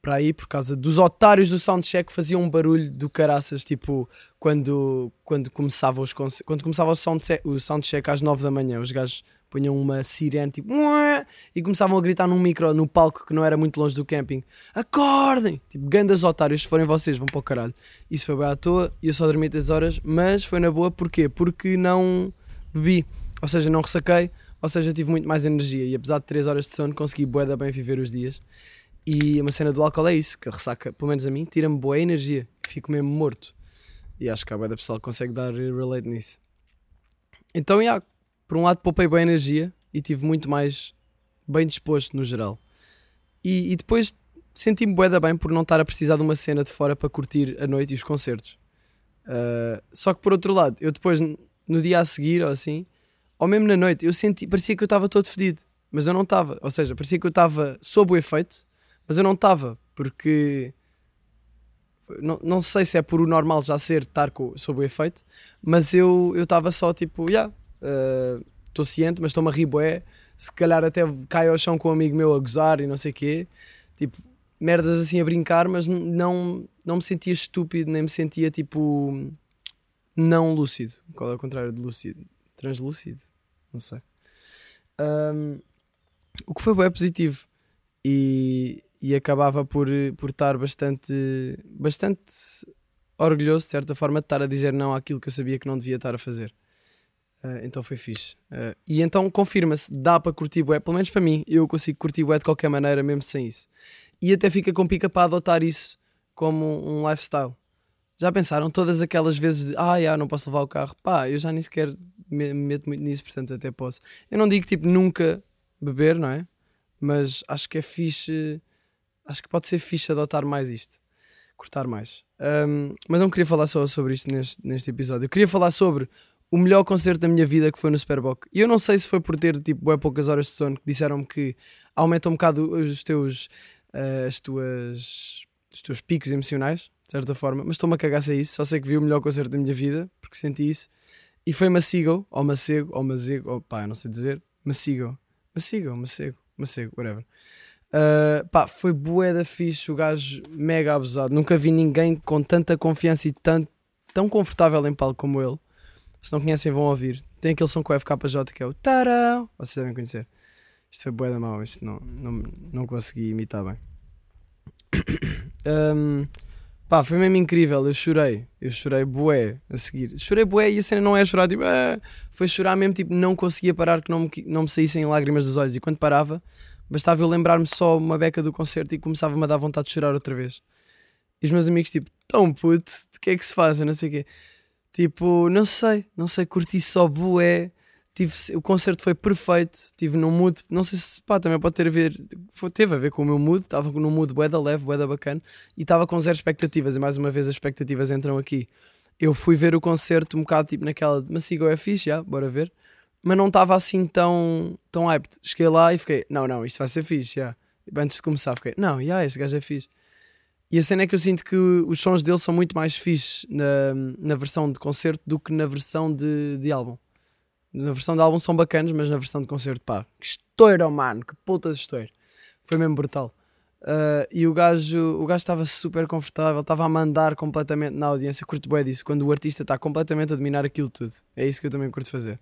para 0.01 0.16
aí 0.16 0.34
por 0.34 0.48
causa 0.48 0.75
dos 0.75 0.98
otários 0.98 1.50
do 1.50 1.60
soundcheck 1.60 2.07
que 2.07 2.13
faziam 2.13 2.42
um 2.42 2.50
barulho 2.50 2.90
do 2.90 3.10
caraças 3.10 3.63
tipo 3.63 4.10
quando, 4.40 5.12
quando 5.24 5.51
começava 5.51 6.01
os 6.01 6.13
quando 6.13 6.63
começava 6.63 6.92
o 6.92 6.96
soundcheck, 6.96 7.46
o 7.48 7.60
soundcheck 7.60 8.10
às 8.10 8.22
9 8.22 8.42
da 8.42 8.51
manhã 8.51 8.80
os 8.80 8.92
gajos 8.92 9.24
punham 9.50 9.75
uma 9.75 10.04
sirene 10.04 10.51
tipo 10.51 10.74
e 11.54 11.62
começavam 11.62 11.98
a 11.98 12.01
gritar 12.01 12.28
num 12.28 12.40
micro 12.40 12.74
no 12.74 12.88
palco 12.88 13.25
que 13.25 13.34
não 13.34 13.44
era 13.44 13.57
muito 13.57 13.80
longe 13.80 13.96
do 13.96 14.06
camping 14.06 14.42
acordem! 14.74 15.62
tipo 15.69 15.90
gandas 15.90 16.24
otários 16.24 16.62
se 16.62 16.68
forem 16.68 16.86
vocês 16.86 17.18
vão 17.18 17.25
para 17.25 17.40
o 17.40 17.44
caralho. 17.44 17.74
Isso 18.10 18.25
foi 18.25 18.38
bem 18.38 18.48
à 18.48 18.56
toa 18.56 18.94
e 19.02 19.07
eu 19.07 19.13
só 19.13 19.25
dormi 19.25 19.50
3 19.50 19.69
horas 19.69 20.00
mas 20.04 20.45
foi 20.45 20.60
na 20.60 20.72
boa 20.72 20.90
porquê? 20.90 21.28
porque 21.28 21.75
não 21.75 22.34
bebi 22.74 23.06
ou 23.42 23.48
seja 23.48 23.69
não 23.69 23.81
ressaquei 23.81 24.31
ou 24.62 24.69
seja 24.69 24.94
tive 24.94 25.10
muito 25.10 25.28
mais 25.28 25.45
energia 25.45 25.86
e 25.86 25.95
apesar 25.95 26.19
de 26.19 26.25
3 26.25 26.48
horas 26.48 26.66
de 26.68 26.75
sono 26.75 26.95
consegui 26.95 27.25
bué 27.25 27.45
bem 27.57 27.72
viver 27.72 28.00
os 28.00 28.12
dias 28.12 28.42
e 29.11 29.41
uma 29.41 29.51
cena 29.51 29.73
do 29.73 29.81
álcool 29.81 30.07
é 30.07 30.13
isso, 30.13 30.38
que 30.38 30.47
ressaca, 30.51 30.94
pelo 30.94 31.09
menos 31.09 31.25
a 31.25 31.31
mim, 31.31 31.44
tira-me 31.44 31.79
boa 31.79 31.97
energia. 31.97 32.47
Fico 32.67 32.91
mesmo 32.91 33.09
morto. 33.09 33.56
E 34.19 34.29
acho 34.29 34.45
que 34.45 34.53
a 34.53 34.57
boa 34.57 34.69
da 34.69 34.75
pessoa 34.75 35.00
consegue 35.00 35.33
dar 35.33 35.51
relate 35.51 36.07
nisso. 36.07 36.38
Então, 37.56 37.81
yeah, 37.81 38.06
por 38.47 38.56
um 38.57 38.61
lado 38.61 38.77
poupei 38.81 39.07
boa 39.07 39.19
energia 39.19 39.73
e 39.91 40.00
tive 40.00 40.23
muito 40.23 40.47
mais 40.47 40.94
bem 41.47 41.65
disposto 41.65 42.15
no 42.15 42.23
geral. 42.23 42.59
E, 43.44 43.71
e 43.71 43.75
depois 43.75 44.13
senti-me 44.53 44.94
bué 44.94 45.09
da 45.09 45.19
bem 45.19 45.35
por 45.35 45.51
não 45.51 45.63
estar 45.63 45.79
a 45.79 45.85
precisar 45.85 46.15
de 46.15 46.21
uma 46.21 46.35
cena 46.35 46.63
de 46.63 46.69
fora 46.69 46.95
para 46.95 47.09
curtir 47.09 47.57
a 47.59 47.65
noite 47.65 47.94
e 47.94 47.95
os 47.95 48.03
concertos. 48.03 48.59
Uh, 49.25 49.81
só 49.91 50.13
que 50.13 50.21
por 50.21 50.33
outro 50.33 50.53
lado, 50.53 50.77
eu 50.79 50.91
depois, 50.91 51.19
no 51.67 51.81
dia 51.81 52.00
a 52.00 52.06
seguir 52.06 52.44
ou 52.44 52.50
assim, 52.50 52.85
ou 53.39 53.47
mesmo 53.47 53.67
na 53.67 53.75
noite, 53.75 54.06
eu 54.06 54.13
senti, 54.13 54.45
parecia 54.45 54.75
que 54.75 54.83
eu 54.83 54.85
estava 54.85 55.09
todo 55.09 55.27
fedido. 55.27 55.63
Mas 55.89 56.06
eu 56.06 56.13
não 56.13 56.21
estava. 56.21 56.59
Ou 56.61 56.69
seja, 56.69 56.95
parecia 56.95 57.19
que 57.19 57.25
eu 57.25 57.29
estava 57.29 57.75
sob 57.81 58.13
o 58.13 58.15
efeito, 58.15 58.69
mas 59.09 59.17
eu 59.17 59.23
não 59.23 59.33
estava, 59.33 59.75
porque 59.95 60.71
não, 62.21 62.39
não 62.44 62.61
sei 62.61 62.85
se 62.85 62.95
é 62.95 63.01
por 63.01 63.19
o 63.19 63.25
normal 63.25 63.63
já 63.63 63.79
ser 63.79 64.03
estar 64.03 64.31
sob 64.56 64.81
o 64.81 64.83
efeito, 64.83 65.23
mas 65.59 65.95
eu 65.95 66.33
estava 66.38 66.69
só 66.69 66.94
tipo, 66.94 67.29
já, 67.31 67.51
estou 68.67 68.85
ciente, 68.85 69.19
mas 69.19 69.31
estou-me 69.31 69.50
a 69.50 69.51
se 70.38 70.51
calhar 70.53 70.83
até 70.83 71.01
caio 71.27 71.51
ao 71.51 71.57
chão 71.57 71.75
com 71.75 71.89
um 71.89 71.91
amigo 71.91 72.15
meu 72.15 72.35
a 72.35 72.39
gozar 72.39 72.79
e 72.81 72.85
não 72.85 72.95
sei 72.95 73.09
o 73.09 73.13
quê, 73.15 73.47
tipo, 73.97 74.15
merdas 74.59 75.00
assim 75.01 75.19
a 75.19 75.25
brincar, 75.25 75.67
mas 75.67 75.88
não, 75.88 76.69
não 76.85 76.97
me 76.97 77.01
sentia 77.01 77.33
estúpido, 77.33 77.91
nem 77.91 78.03
me 78.03 78.09
sentia 78.09 78.51
tipo 78.51 79.33
não 80.15 80.53
lúcido. 80.53 80.94
Qual 81.15 81.31
é 81.31 81.33
o 81.33 81.39
contrário 81.39 81.71
de 81.71 81.81
lúcido? 81.81 82.23
Translúcido? 82.56 83.23
Não 83.73 83.79
sei. 83.79 84.03
Ahm, 85.00 85.59
o 86.45 86.53
que 86.53 86.61
foi 86.61 86.75
bem 86.75 86.91
positivo 86.91 87.47
e, 88.06 88.83
e 89.01 89.16
acabava 89.16 89.63
por, 89.63 89.88
por 90.18 90.30
estar 90.30 90.57
bastante, 90.57 91.13
bastante 91.66 92.34
orgulhoso, 93.18 93.66
de 93.66 93.72
certa 93.72 93.96
forma, 93.96 94.19
de 94.19 94.25
estar 94.25 94.42
a 94.42 94.48
dizer 94.48 94.74
não 94.74 94.94
àquilo 94.94 95.19
que 95.19 95.28
eu 95.28 95.31
sabia 95.31 95.57
que 95.57 95.68
não 95.68 95.78
devia 95.78 95.96
estar 95.96 96.16
a 96.16 96.18
fazer. 96.18 96.54
Ah, 97.44 97.62
então 97.63 97.81
foi 97.81 97.98
fixe. 97.98 98.36
Ah, 98.51 98.75
e 98.88 99.01
então 99.01 99.30
confirma-se, 99.30 99.92
dá 99.92 100.19
para 100.19 100.34
curtir 100.34 100.63
bué, 100.63 100.80
pelo 100.80 100.96
menos 100.96 101.10
para 101.10 101.22
mim, 101.22 101.44
eu 101.48 101.68
consigo 101.68 101.98
curtir 101.98 102.24
bué 102.24 102.38
de 102.38 102.46
qualquer 102.46 102.69
maneira, 102.69 103.01
mesmo 103.01 103.22
sem 103.22 103.48
isso. 103.48 103.68
E 104.22 104.34
até 104.34 104.50
fica 104.50 104.74
com 104.74 104.86
pica 104.86 105.10
para 105.10 105.24
adotar 105.24 105.63
isso 105.63 105.98
como 106.36 106.66
um 106.66 107.10
lifestyle. 107.10 107.54
Já 108.18 108.31
pensaram 108.31 108.69
todas 108.69 109.02
aquelas 109.02 109.38
vezes 109.38 109.68
de 109.68 109.75
ah, 109.78 110.02
já, 110.02 110.18
não 110.18 110.28
posso 110.28 110.50
levar 110.50 110.62
o 110.62 110.68
carro? 110.68 110.95
Pá, 111.02 111.30
eu 111.30 111.40
já 111.40 111.52
nem 111.52 111.62
sequer 111.62 111.95
me 112.30 112.54
me 112.54 112.54
meto 112.54 112.88
muito 112.88 113.02
nisso, 113.02 113.24
portanto 113.24 113.54
até 113.54 113.72
posso. 113.72 114.02
Eu 114.30 114.38
não 114.38 114.48
digo 114.48 114.66
tipo 114.66 114.88
nunca 114.88 115.44
beber, 115.81 116.18
não 116.18 116.30
é? 116.30 116.45
Mas 117.00 117.44
acho 117.48 117.69
que 117.69 117.78
é 117.78 117.81
fixe, 117.81 118.62
acho 119.30 119.44
que 119.44 119.48
pode 119.48 119.68
ser 119.68 119.78
fixe 119.78 120.12
adotar 120.12 120.44
mais 120.44 120.72
isto, 120.72 120.98
cortar 121.56 121.86
mais. 121.88 122.24
Ahm, 122.40 122.96
mas 123.08 123.22
não 123.22 123.30
queria 123.30 123.46
falar 123.46 123.68
só 123.68 123.86
sobre 123.86 124.14
isto 124.14 124.31
neste, 124.31 124.58
neste 124.66 124.90
episódio. 124.90 125.26
Eu 125.26 125.30
queria 125.30 125.48
falar 125.48 125.70
sobre 125.70 126.10
o 126.52 126.58
melhor 126.58 126.84
concerto 126.84 127.20
da 127.20 127.28
minha 127.28 127.46
vida 127.46 127.72
que 127.72 127.78
foi 127.78 127.92
no 127.92 128.00
Superboc. 128.00 128.48
E 128.52 128.60
eu 128.60 128.68
não 128.68 128.80
sei 128.80 128.98
se 128.98 129.08
foi 129.08 129.20
por 129.20 129.38
ter 129.38 129.62
tipo 129.62 129.86
bué 129.86 129.98
poucas 129.98 130.28
horas 130.28 130.48
de 130.48 130.54
sono 130.54 130.76
que 130.76 130.81
disseram-me 130.86 131.26
que 131.26 131.56
aumenta 131.96 132.28
um 132.28 132.31
bocado 132.31 132.72
os 132.72 133.04
teus, 133.04 133.48
ah, 133.94 134.26
as 134.28 134.40
tuas, 134.40 135.46
os 135.72 135.81
teus 135.84 136.02
picos 136.02 136.31
emocionais, 136.31 136.90
de 137.06 137.12
certa 137.12 137.36
forma. 137.36 137.64
Mas 137.64 137.74
estou-me 137.76 137.94
a 137.94 137.98
cagar 137.98 138.24
se 138.24 138.34
é 138.34 138.36
isso. 138.36 138.56
Só 138.56 138.66
sei 138.66 138.81
que 138.81 138.88
vi 138.88 138.98
o 138.98 139.02
melhor 139.02 139.22
concerto 139.22 139.52
da 139.52 139.58
minha 139.60 139.74
vida 139.74 140.10
porque 140.20 140.36
senti 140.36 140.68
isso. 140.68 140.88
E 141.46 141.54
foi 141.54 141.70
Macigo, 141.70 142.26
ou 142.31 142.44
Macego, 142.44 142.92
ou 142.96 143.04
Mazego, 143.04 143.52
ou 143.52 143.62
pá, 143.62 143.86
não 143.86 143.96
sei 143.96 144.10
dizer. 144.10 144.42
Macigo, 144.64 145.18
Macigo, 145.54 145.96
Macego, 145.96 146.38
Macego, 146.58 146.94
whatever. 146.98 147.26
Uh, 147.91 148.47
pá, 148.50 148.68
foi 148.68 148.94
bué 148.94 149.33
da 149.33 149.44
fixe, 149.44 149.91
o 149.91 149.95
gajo 149.95 150.44
mega 150.50 150.94
abusado. 150.95 151.33
Nunca 151.33 151.57
vi 151.57 151.71
ninguém 151.71 152.15
com 152.15 152.41
tanta 152.44 152.77
confiança 152.77 153.27
e 153.27 153.31
tan, 153.31 153.65
tão 154.13 154.30
confortável 154.30 154.86
em 154.86 154.94
palco 154.94 155.15
como 155.15 155.41
ele. 155.41 155.57
Se 156.21 156.31
não 156.31 156.39
conhecem, 156.41 156.71
vão 156.71 156.83
ouvir. 156.83 157.24
Tem 157.41 157.53
aquele 157.53 157.69
som 157.69 157.81
com 157.81 157.94
o 157.94 158.00
FKJ 158.00 158.45
que 158.53 158.62
é 158.62 158.65
o 158.65 158.74
Tarau. 158.74 159.50
Vocês 159.57 159.75
devem 159.75 159.94
conhecer. 159.94 160.27
Isto 160.91 161.03
foi 161.03 161.12
bué 161.12 161.30
da 161.30 161.39
mal, 161.39 161.62
isto 161.63 161.83
não, 161.86 162.00
não, 162.00 162.44
não 162.74 162.88
consegui 162.88 163.30
imitar 163.30 163.63
bem. 163.63 163.77
Um, 165.65 166.25
pá, 166.88 167.03
foi 167.03 167.18
mesmo 167.18 167.35
incrível. 167.35 167.85
Eu 167.85 167.94
chorei, 167.94 168.47
eu 168.62 168.71
chorei 168.71 169.03
bué 169.03 169.59
a 169.69 169.77
seguir. 169.77 170.18
Chorei 170.18 170.45
bué 170.45 170.71
e 170.71 170.77
a 170.80 170.81
cena 170.81 171.01
não 171.01 171.18
é 171.18 171.25
chorar 171.25 171.50
tipo, 171.50 171.63
"Ah", 171.63 172.00
foi 172.31 172.47
chorar 172.47 172.77
mesmo, 172.77 172.94
tipo, 172.94 173.13
não 173.13 173.35
conseguia 173.35 173.74
parar 173.74 174.01
que 174.01 174.09
não 174.09 174.21
me, 174.21 174.31
não 174.47 174.62
me 174.63 174.69
saíssem 174.69 175.06
lágrimas 175.06 175.45
dos 175.45 175.57
olhos. 175.57 175.75
E 175.75 175.80
quando 175.81 175.97
parava, 175.97 176.42
bastava 176.89 177.21
eu 177.21 177.27
lembrar-me 177.27 177.68
só 177.68 177.97
uma 177.97 178.18
beca 178.18 178.41
do 178.41 178.51
concerto 178.51 178.95
e 178.95 179.00
começava-me 179.00 179.44
a 179.44 179.47
dar 179.47 179.57
vontade 179.57 179.88
de 179.88 179.94
chorar 179.94 180.13
outra 180.13 180.33
vez. 180.36 180.62
E 181.41 181.45
os 181.45 181.51
meus 181.51 181.68
amigos, 181.68 181.89
tipo, 181.89 182.09
tão 182.27 182.53
puto, 182.53 182.91
o 183.15 183.19
que 183.19 183.31
é 183.31 183.38
que 183.38 183.45
se 183.45 183.53
faz? 183.53 183.80
Eu 183.80 183.86
não 183.86 183.94
sei 183.94 184.09
o 184.09 184.12
quê. 184.12 184.25
Tipo, 184.91 185.50
não 185.50 185.65
sei, 185.65 186.06
não 186.18 186.27
sei, 186.27 186.45
curti 186.45 186.81
só 186.81 187.07
bué. 187.07 187.71
Tive, 188.13 188.33
o 188.56 188.62
concerto 188.62 189.03
foi 189.03 189.15
perfeito, 189.15 189.80
tive 189.95 190.18
num 190.18 190.31
mood, 190.31 190.62
não 190.69 190.83
sei 190.83 191.00
se 191.00 191.21
pá, 191.21 191.39
também 191.39 191.57
pode 191.57 191.75
ter 191.75 191.88
a 191.88 191.89
ver, 191.89 192.19
foi, 192.50 192.69
teve 192.69 192.94
a 192.94 192.97
ver 192.97 193.12
com 193.12 193.21
o 193.21 193.25
meu 193.25 193.39
mood, 193.39 193.63
estava 193.63 193.89
num 193.92 194.12
mood 194.12 194.33
bué 194.33 194.49
da 194.49 194.59
leve, 194.59 194.83
bué 194.83 194.97
da 194.97 195.07
bacana 195.07 195.42
e 195.78 195.83
estava 195.83 196.06
com 196.06 196.19
zero 196.19 196.35
expectativas. 196.35 196.97
E 196.97 196.99
mais 196.99 197.18
uma 197.18 197.31
vez 197.31 197.47
as 197.47 197.56
expectativas 197.56 198.11
entram 198.11 198.37
aqui. 198.37 198.68
Eu 199.19 199.33
fui 199.33 199.56
ver 199.56 199.75
o 199.75 199.81
concerto 199.81 200.37
um 200.37 200.42
bocado 200.42 200.68
tipo 200.68 200.83
naquela, 200.83 201.25
mas 201.30 201.45
sigo 201.45 201.68
é 201.68 201.78
fixe, 201.78 202.06
já, 202.06 202.21
bora 202.21 202.49
ver. 202.49 202.71
Mas 203.21 203.38
não 203.38 203.47
estava 203.47 203.76
assim 203.76 204.07
tão, 204.07 204.78
tão 204.92 205.06
hyped. 205.07 205.38
Cheguei 205.42 205.68
lá 205.68 205.94
e 205.94 205.97
fiquei, 205.97 206.26
não, 206.30 206.47
não, 206.47 206.66
isto 206.66 206.78
vai 206.78 206.88
ser 206.88 207.04
fixe, 207.04 207.35
já. 207.35 207.56
Antes 207.95 208.18
de 208.18 208.21
começar, 208.21 208.56
fiquei, 208.56 208.73
não, 208.78 209.04
já, 209.04 209.26
este 209.26 209.40
gajo 209.40 209.57
é 209.57 209.61
fixe. 209.61 209.88
E 210.71 210.78
a 210.78 210.83
cena 210.83 211.04
é 211.04 211.07
que 211.07 211.16
eu 211.16 211.19
sinto 211.19 211.44
que 211.44 211.56
os 211.56 211.99
sons 211.99 212.21
dele 212.21 212.38
são 212.38 212.54
muito 212.54 212.76
mais 212.76 212.95
fixes 212.95 213.45
na, 213.49 213.94
na 214.19 214.35
versão 214.35 214.71
de 214.71 214.78
concerto 214.78 215.23
do 215.26 215.40
que 215.40 215.52
na 215.52 215.66
versão 215.66 216.14
de, 216.14 216.57
de 216.57 216.71
álbum. 216.71 216.95
Na 217.73 217.92
versão 217.92 218.16
de 218.16 218.21
álbum 218.21 218.38
são 218.38 218.56
bacanas, 218.56 218.92
mas 218.92 219.09
na 219.09 219.18
versão 219.18 219.42
de 219.42 219.47
concerto, 219.47 219.81
pá, 219.83 220.06
que 220.19 220.28
estouro, 220.28 220.92
mano, 220.92 221.26
que 221.26 221.35
puta 221.44 221.71
de 221.73 221.80
estouro. 221.80 222.09
Foi 222.64 222.78
mesmo 222.78 222.94
brutal. 222.94 223.33
Uh, 223.81 224.28
e 224.31 224.45
o 224.45 224.54
gajo 224.54 224.99
o 225.21 225.26
gajo 225.26 225.38
estava 225.38 225.64
super 225.66 226.06
confortável, 226.06 226.59
estava 226.61 226.83
a 226.83 226.90
mandar 226.90 227.35
completamente 227.35 227.95
na 227.95 228.07
audiência. 228.07 228.45
Curto 228.45 228.69
bem 228.69 228.83
disso, 228.83 229.04
quando 229.04 229.23
o 229.23 229.31
artista 229.31 229.64
está 229.64 229.78
completamente 229.78 230.33
a 230.33 230.35
dominar 230.35 230.66
aquilo 230.66 230.90
tudo. 230.90 231.14
É 231.35 231.47
isso 231.47 231.61
que 231.61 231.68
eu 231.68 231.71
também 231.71 231.90
curto 231.90 232.09
fazer. 232.09 232.40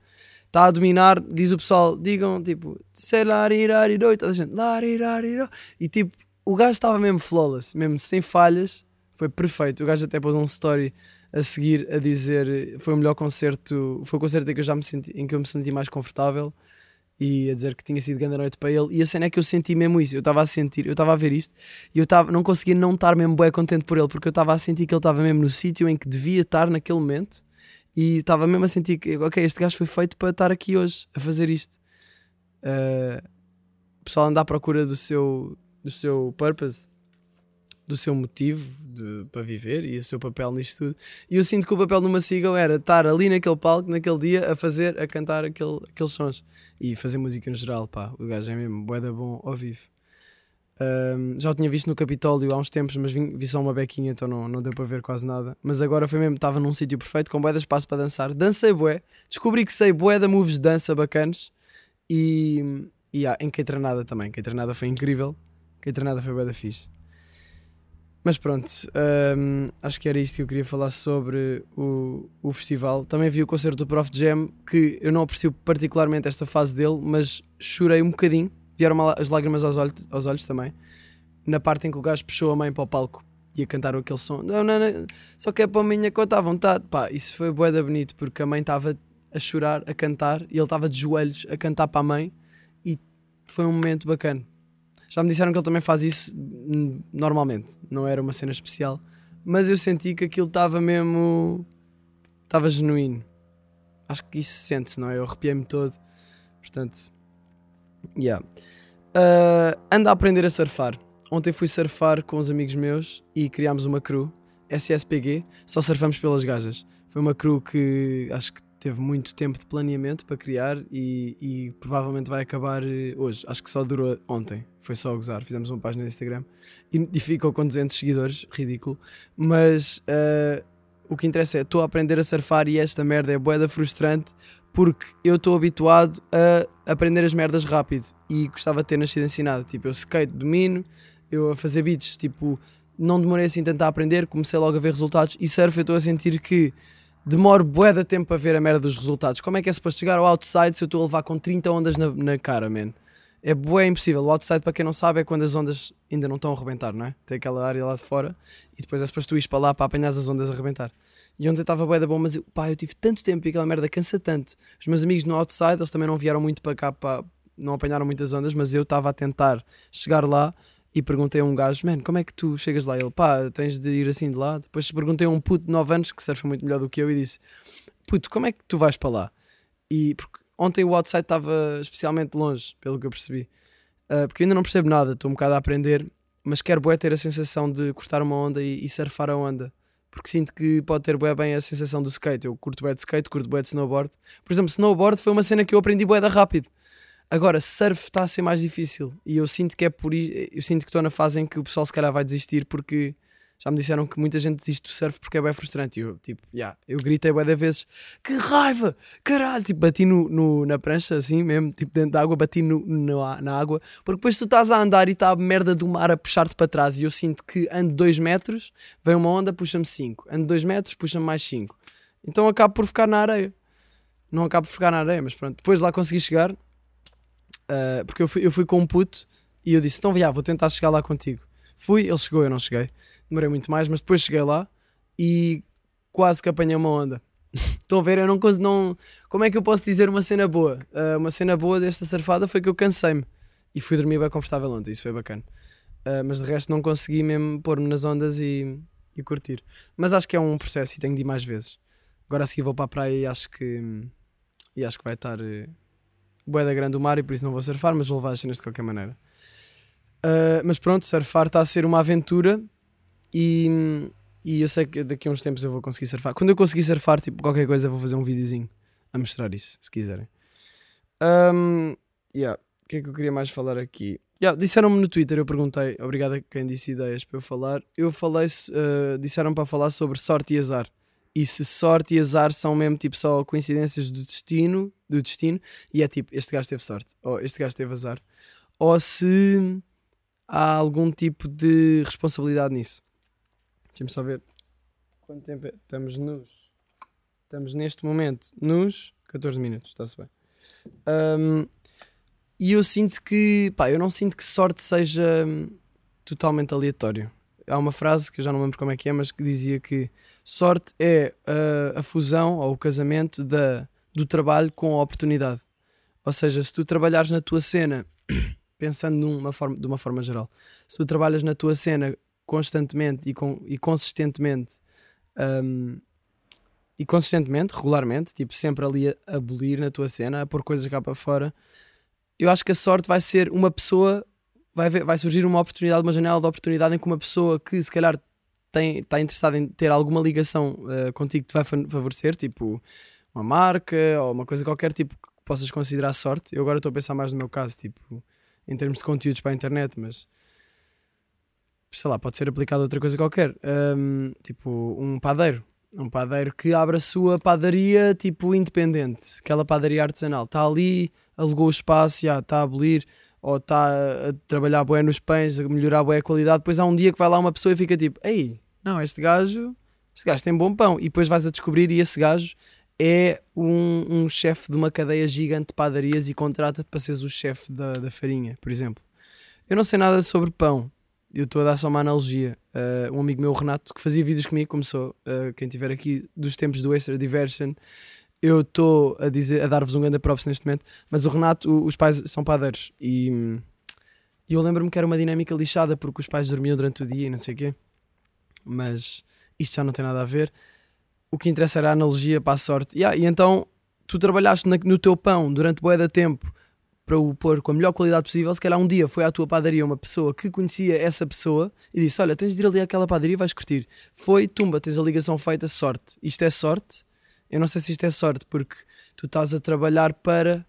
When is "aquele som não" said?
83.96-84.64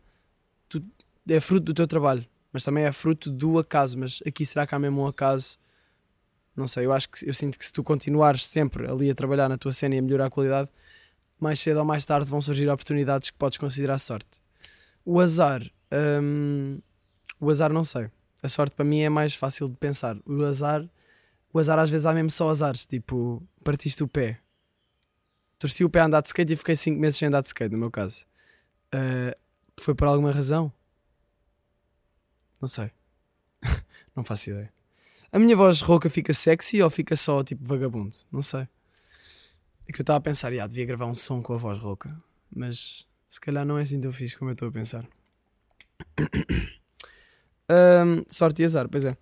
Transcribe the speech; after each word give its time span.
Tu, 0.69 0.81
é 1.29 1.41
fruto 1.41 1.65
do 1.65 1.75
teu 1.75 1.89
trabalho, 1.89 2.25
mas 2.53 2.63
também 2.63 2.85
é 2.85 2.93
fruto 2.93 3.33
do 3.33 3.59
acaso. 3.59 3.99
Mas 3.99 4.23
aqui 4.25 4.47
será 4.47 4.65
que 4.65 4.77
há 4.77 4.79
mesmo 4.79 5.03
um 5.03 5.09
acaso? 5.09 5.59
Não 6.55 6.69
sei, 6.69 6.87
eu 6.87 6.93
acho 6.93 7.09
que 7.09 7.29
eu 7.29 7.35
sinto 7.35 7.59
que 7.59 7.65
se 7.65 7.73
tu 7.73 7.83
continuares 7.83 8.47
sempre 8.47 8.89
ali 8.89 9.11
a 9.11 9.15
trabalhar 9.15 9.49
na 9.49 9.59
tua 9.59 9.73
cena 9.73 9.97
e 9.97 9.99
a 9.99 10.03
melhorar 10.03 10.27
a 10.27 10.31
qualidade, 10.31 10.69
mais 11.41 11.59
cedo 11.59 11.79
ou 11.79 11.85
mais 11.85 12.05
tarde 12.05 12.31
vão 12.31 12.41
surgir 12.41 12.69
oportunidades 12.69 13.31
que 13.31 13.37
podes 13.37 13.59
considerar 13.59 13.99
sorte. 13.99 14.41
O 15.05 15.21
azar, 15.21 15.69
hum, 15.93 16.81
o 17.41 17.51
azar 17.51 17.73
não 17.73 17.85
sei. 17.85 18.11
A 18.43 18.49
sorte 18.49 18.75
para 18.75 18.85
mim 18.85 19.01
é 19.01 19.09
mais 19.09 19.35
fácil 19.35 19.69
de 19.69 19.77
pensar. 19.77 20.17
O 20.27 20.45
azar, 20.45 20.89
o 21.53 21.59
azar 21.59 21.79
às 21.79 21.91
vezes 21.91 22.07
há 22.07 22.13
mesmo 22.13 22.31
só 22.31 22.49
azares, 22.49 22.87
tipo, 22.87 23.43
partiste 23.65 24.03
o 24.03 24.09
pé. 24.09 24.41
Torci 25.59 25.85
o 25.85 25.91
pé 25.91 26.01
a 26.01 26.05
andar 26.05 26.21
de 26.21 26.29
skate 26.29 26.53
e 26.53 26.57
fiquei 26.57 26.77
5 26.77 27.01
meses 27.01 27.19
sem 27.19 27.29
andar 27.29 27.41
de 27.41 27.49
skate, 27.49 27.73
no 27.73 27.79
meu 27.79 27.91
caso. 27.91 28.25
Ah, 28.93 29.37
foi 29.81 29.95
por 29.95 30.07
alguma 30.09 30.31
razão? 30.31 30.73
Não 32.61 32.69
sei. 32.69 32.91
não 34.15 34.25
faço 34.25 34.51
ideia. 34.51 34.73
A 35.31 35.39
minha 35.39 35.57
voz 35.57 35.81
rouca 35.81 36.09
fica 36.09 36.33
sexy 36.33 36.83
ou 36.83 36.91
fica 36.91 37.15
só 37.15 37.45
tipo 37.45 37.65
vagabundo? 37.65 38.17
Não 38.33 38.43
sei. 38.43 38.69
É 39.87 39.93
que 39.93 40.01
eu 40.01 40.03
estava 40.03 40.19
a 40.19 40.23
pensar, 40.23 40.53
já, 40.53 40.67
devia 40.67 40.87
gravar 40.87 41.07
um 41.07 41.15
som 41.15 41.43
com 41.43 41.55
a 41.55 41.57
voz 41.57 41.79
rouca. 41.79 42.17
Mas 42.51 43.07
se 43.29 43.41
calhar 43.41 43.65
não 43.65 43.79
é 43.79 43.83
assim 43.83 44.01
tão 44.01 44.13
fixe 44.13 44.37
como 44.37 44.51
eu 44.51 44.53
estou 44.53 44.69
a 44.69 44.73
pensar. 44.73 45.07
Ahm, 47.71 48.23
sorte 48.29 48.63
e 48.63 48.65
azar, 48.65 48.89
pois 48.89 49.05
é. 49.05 49.17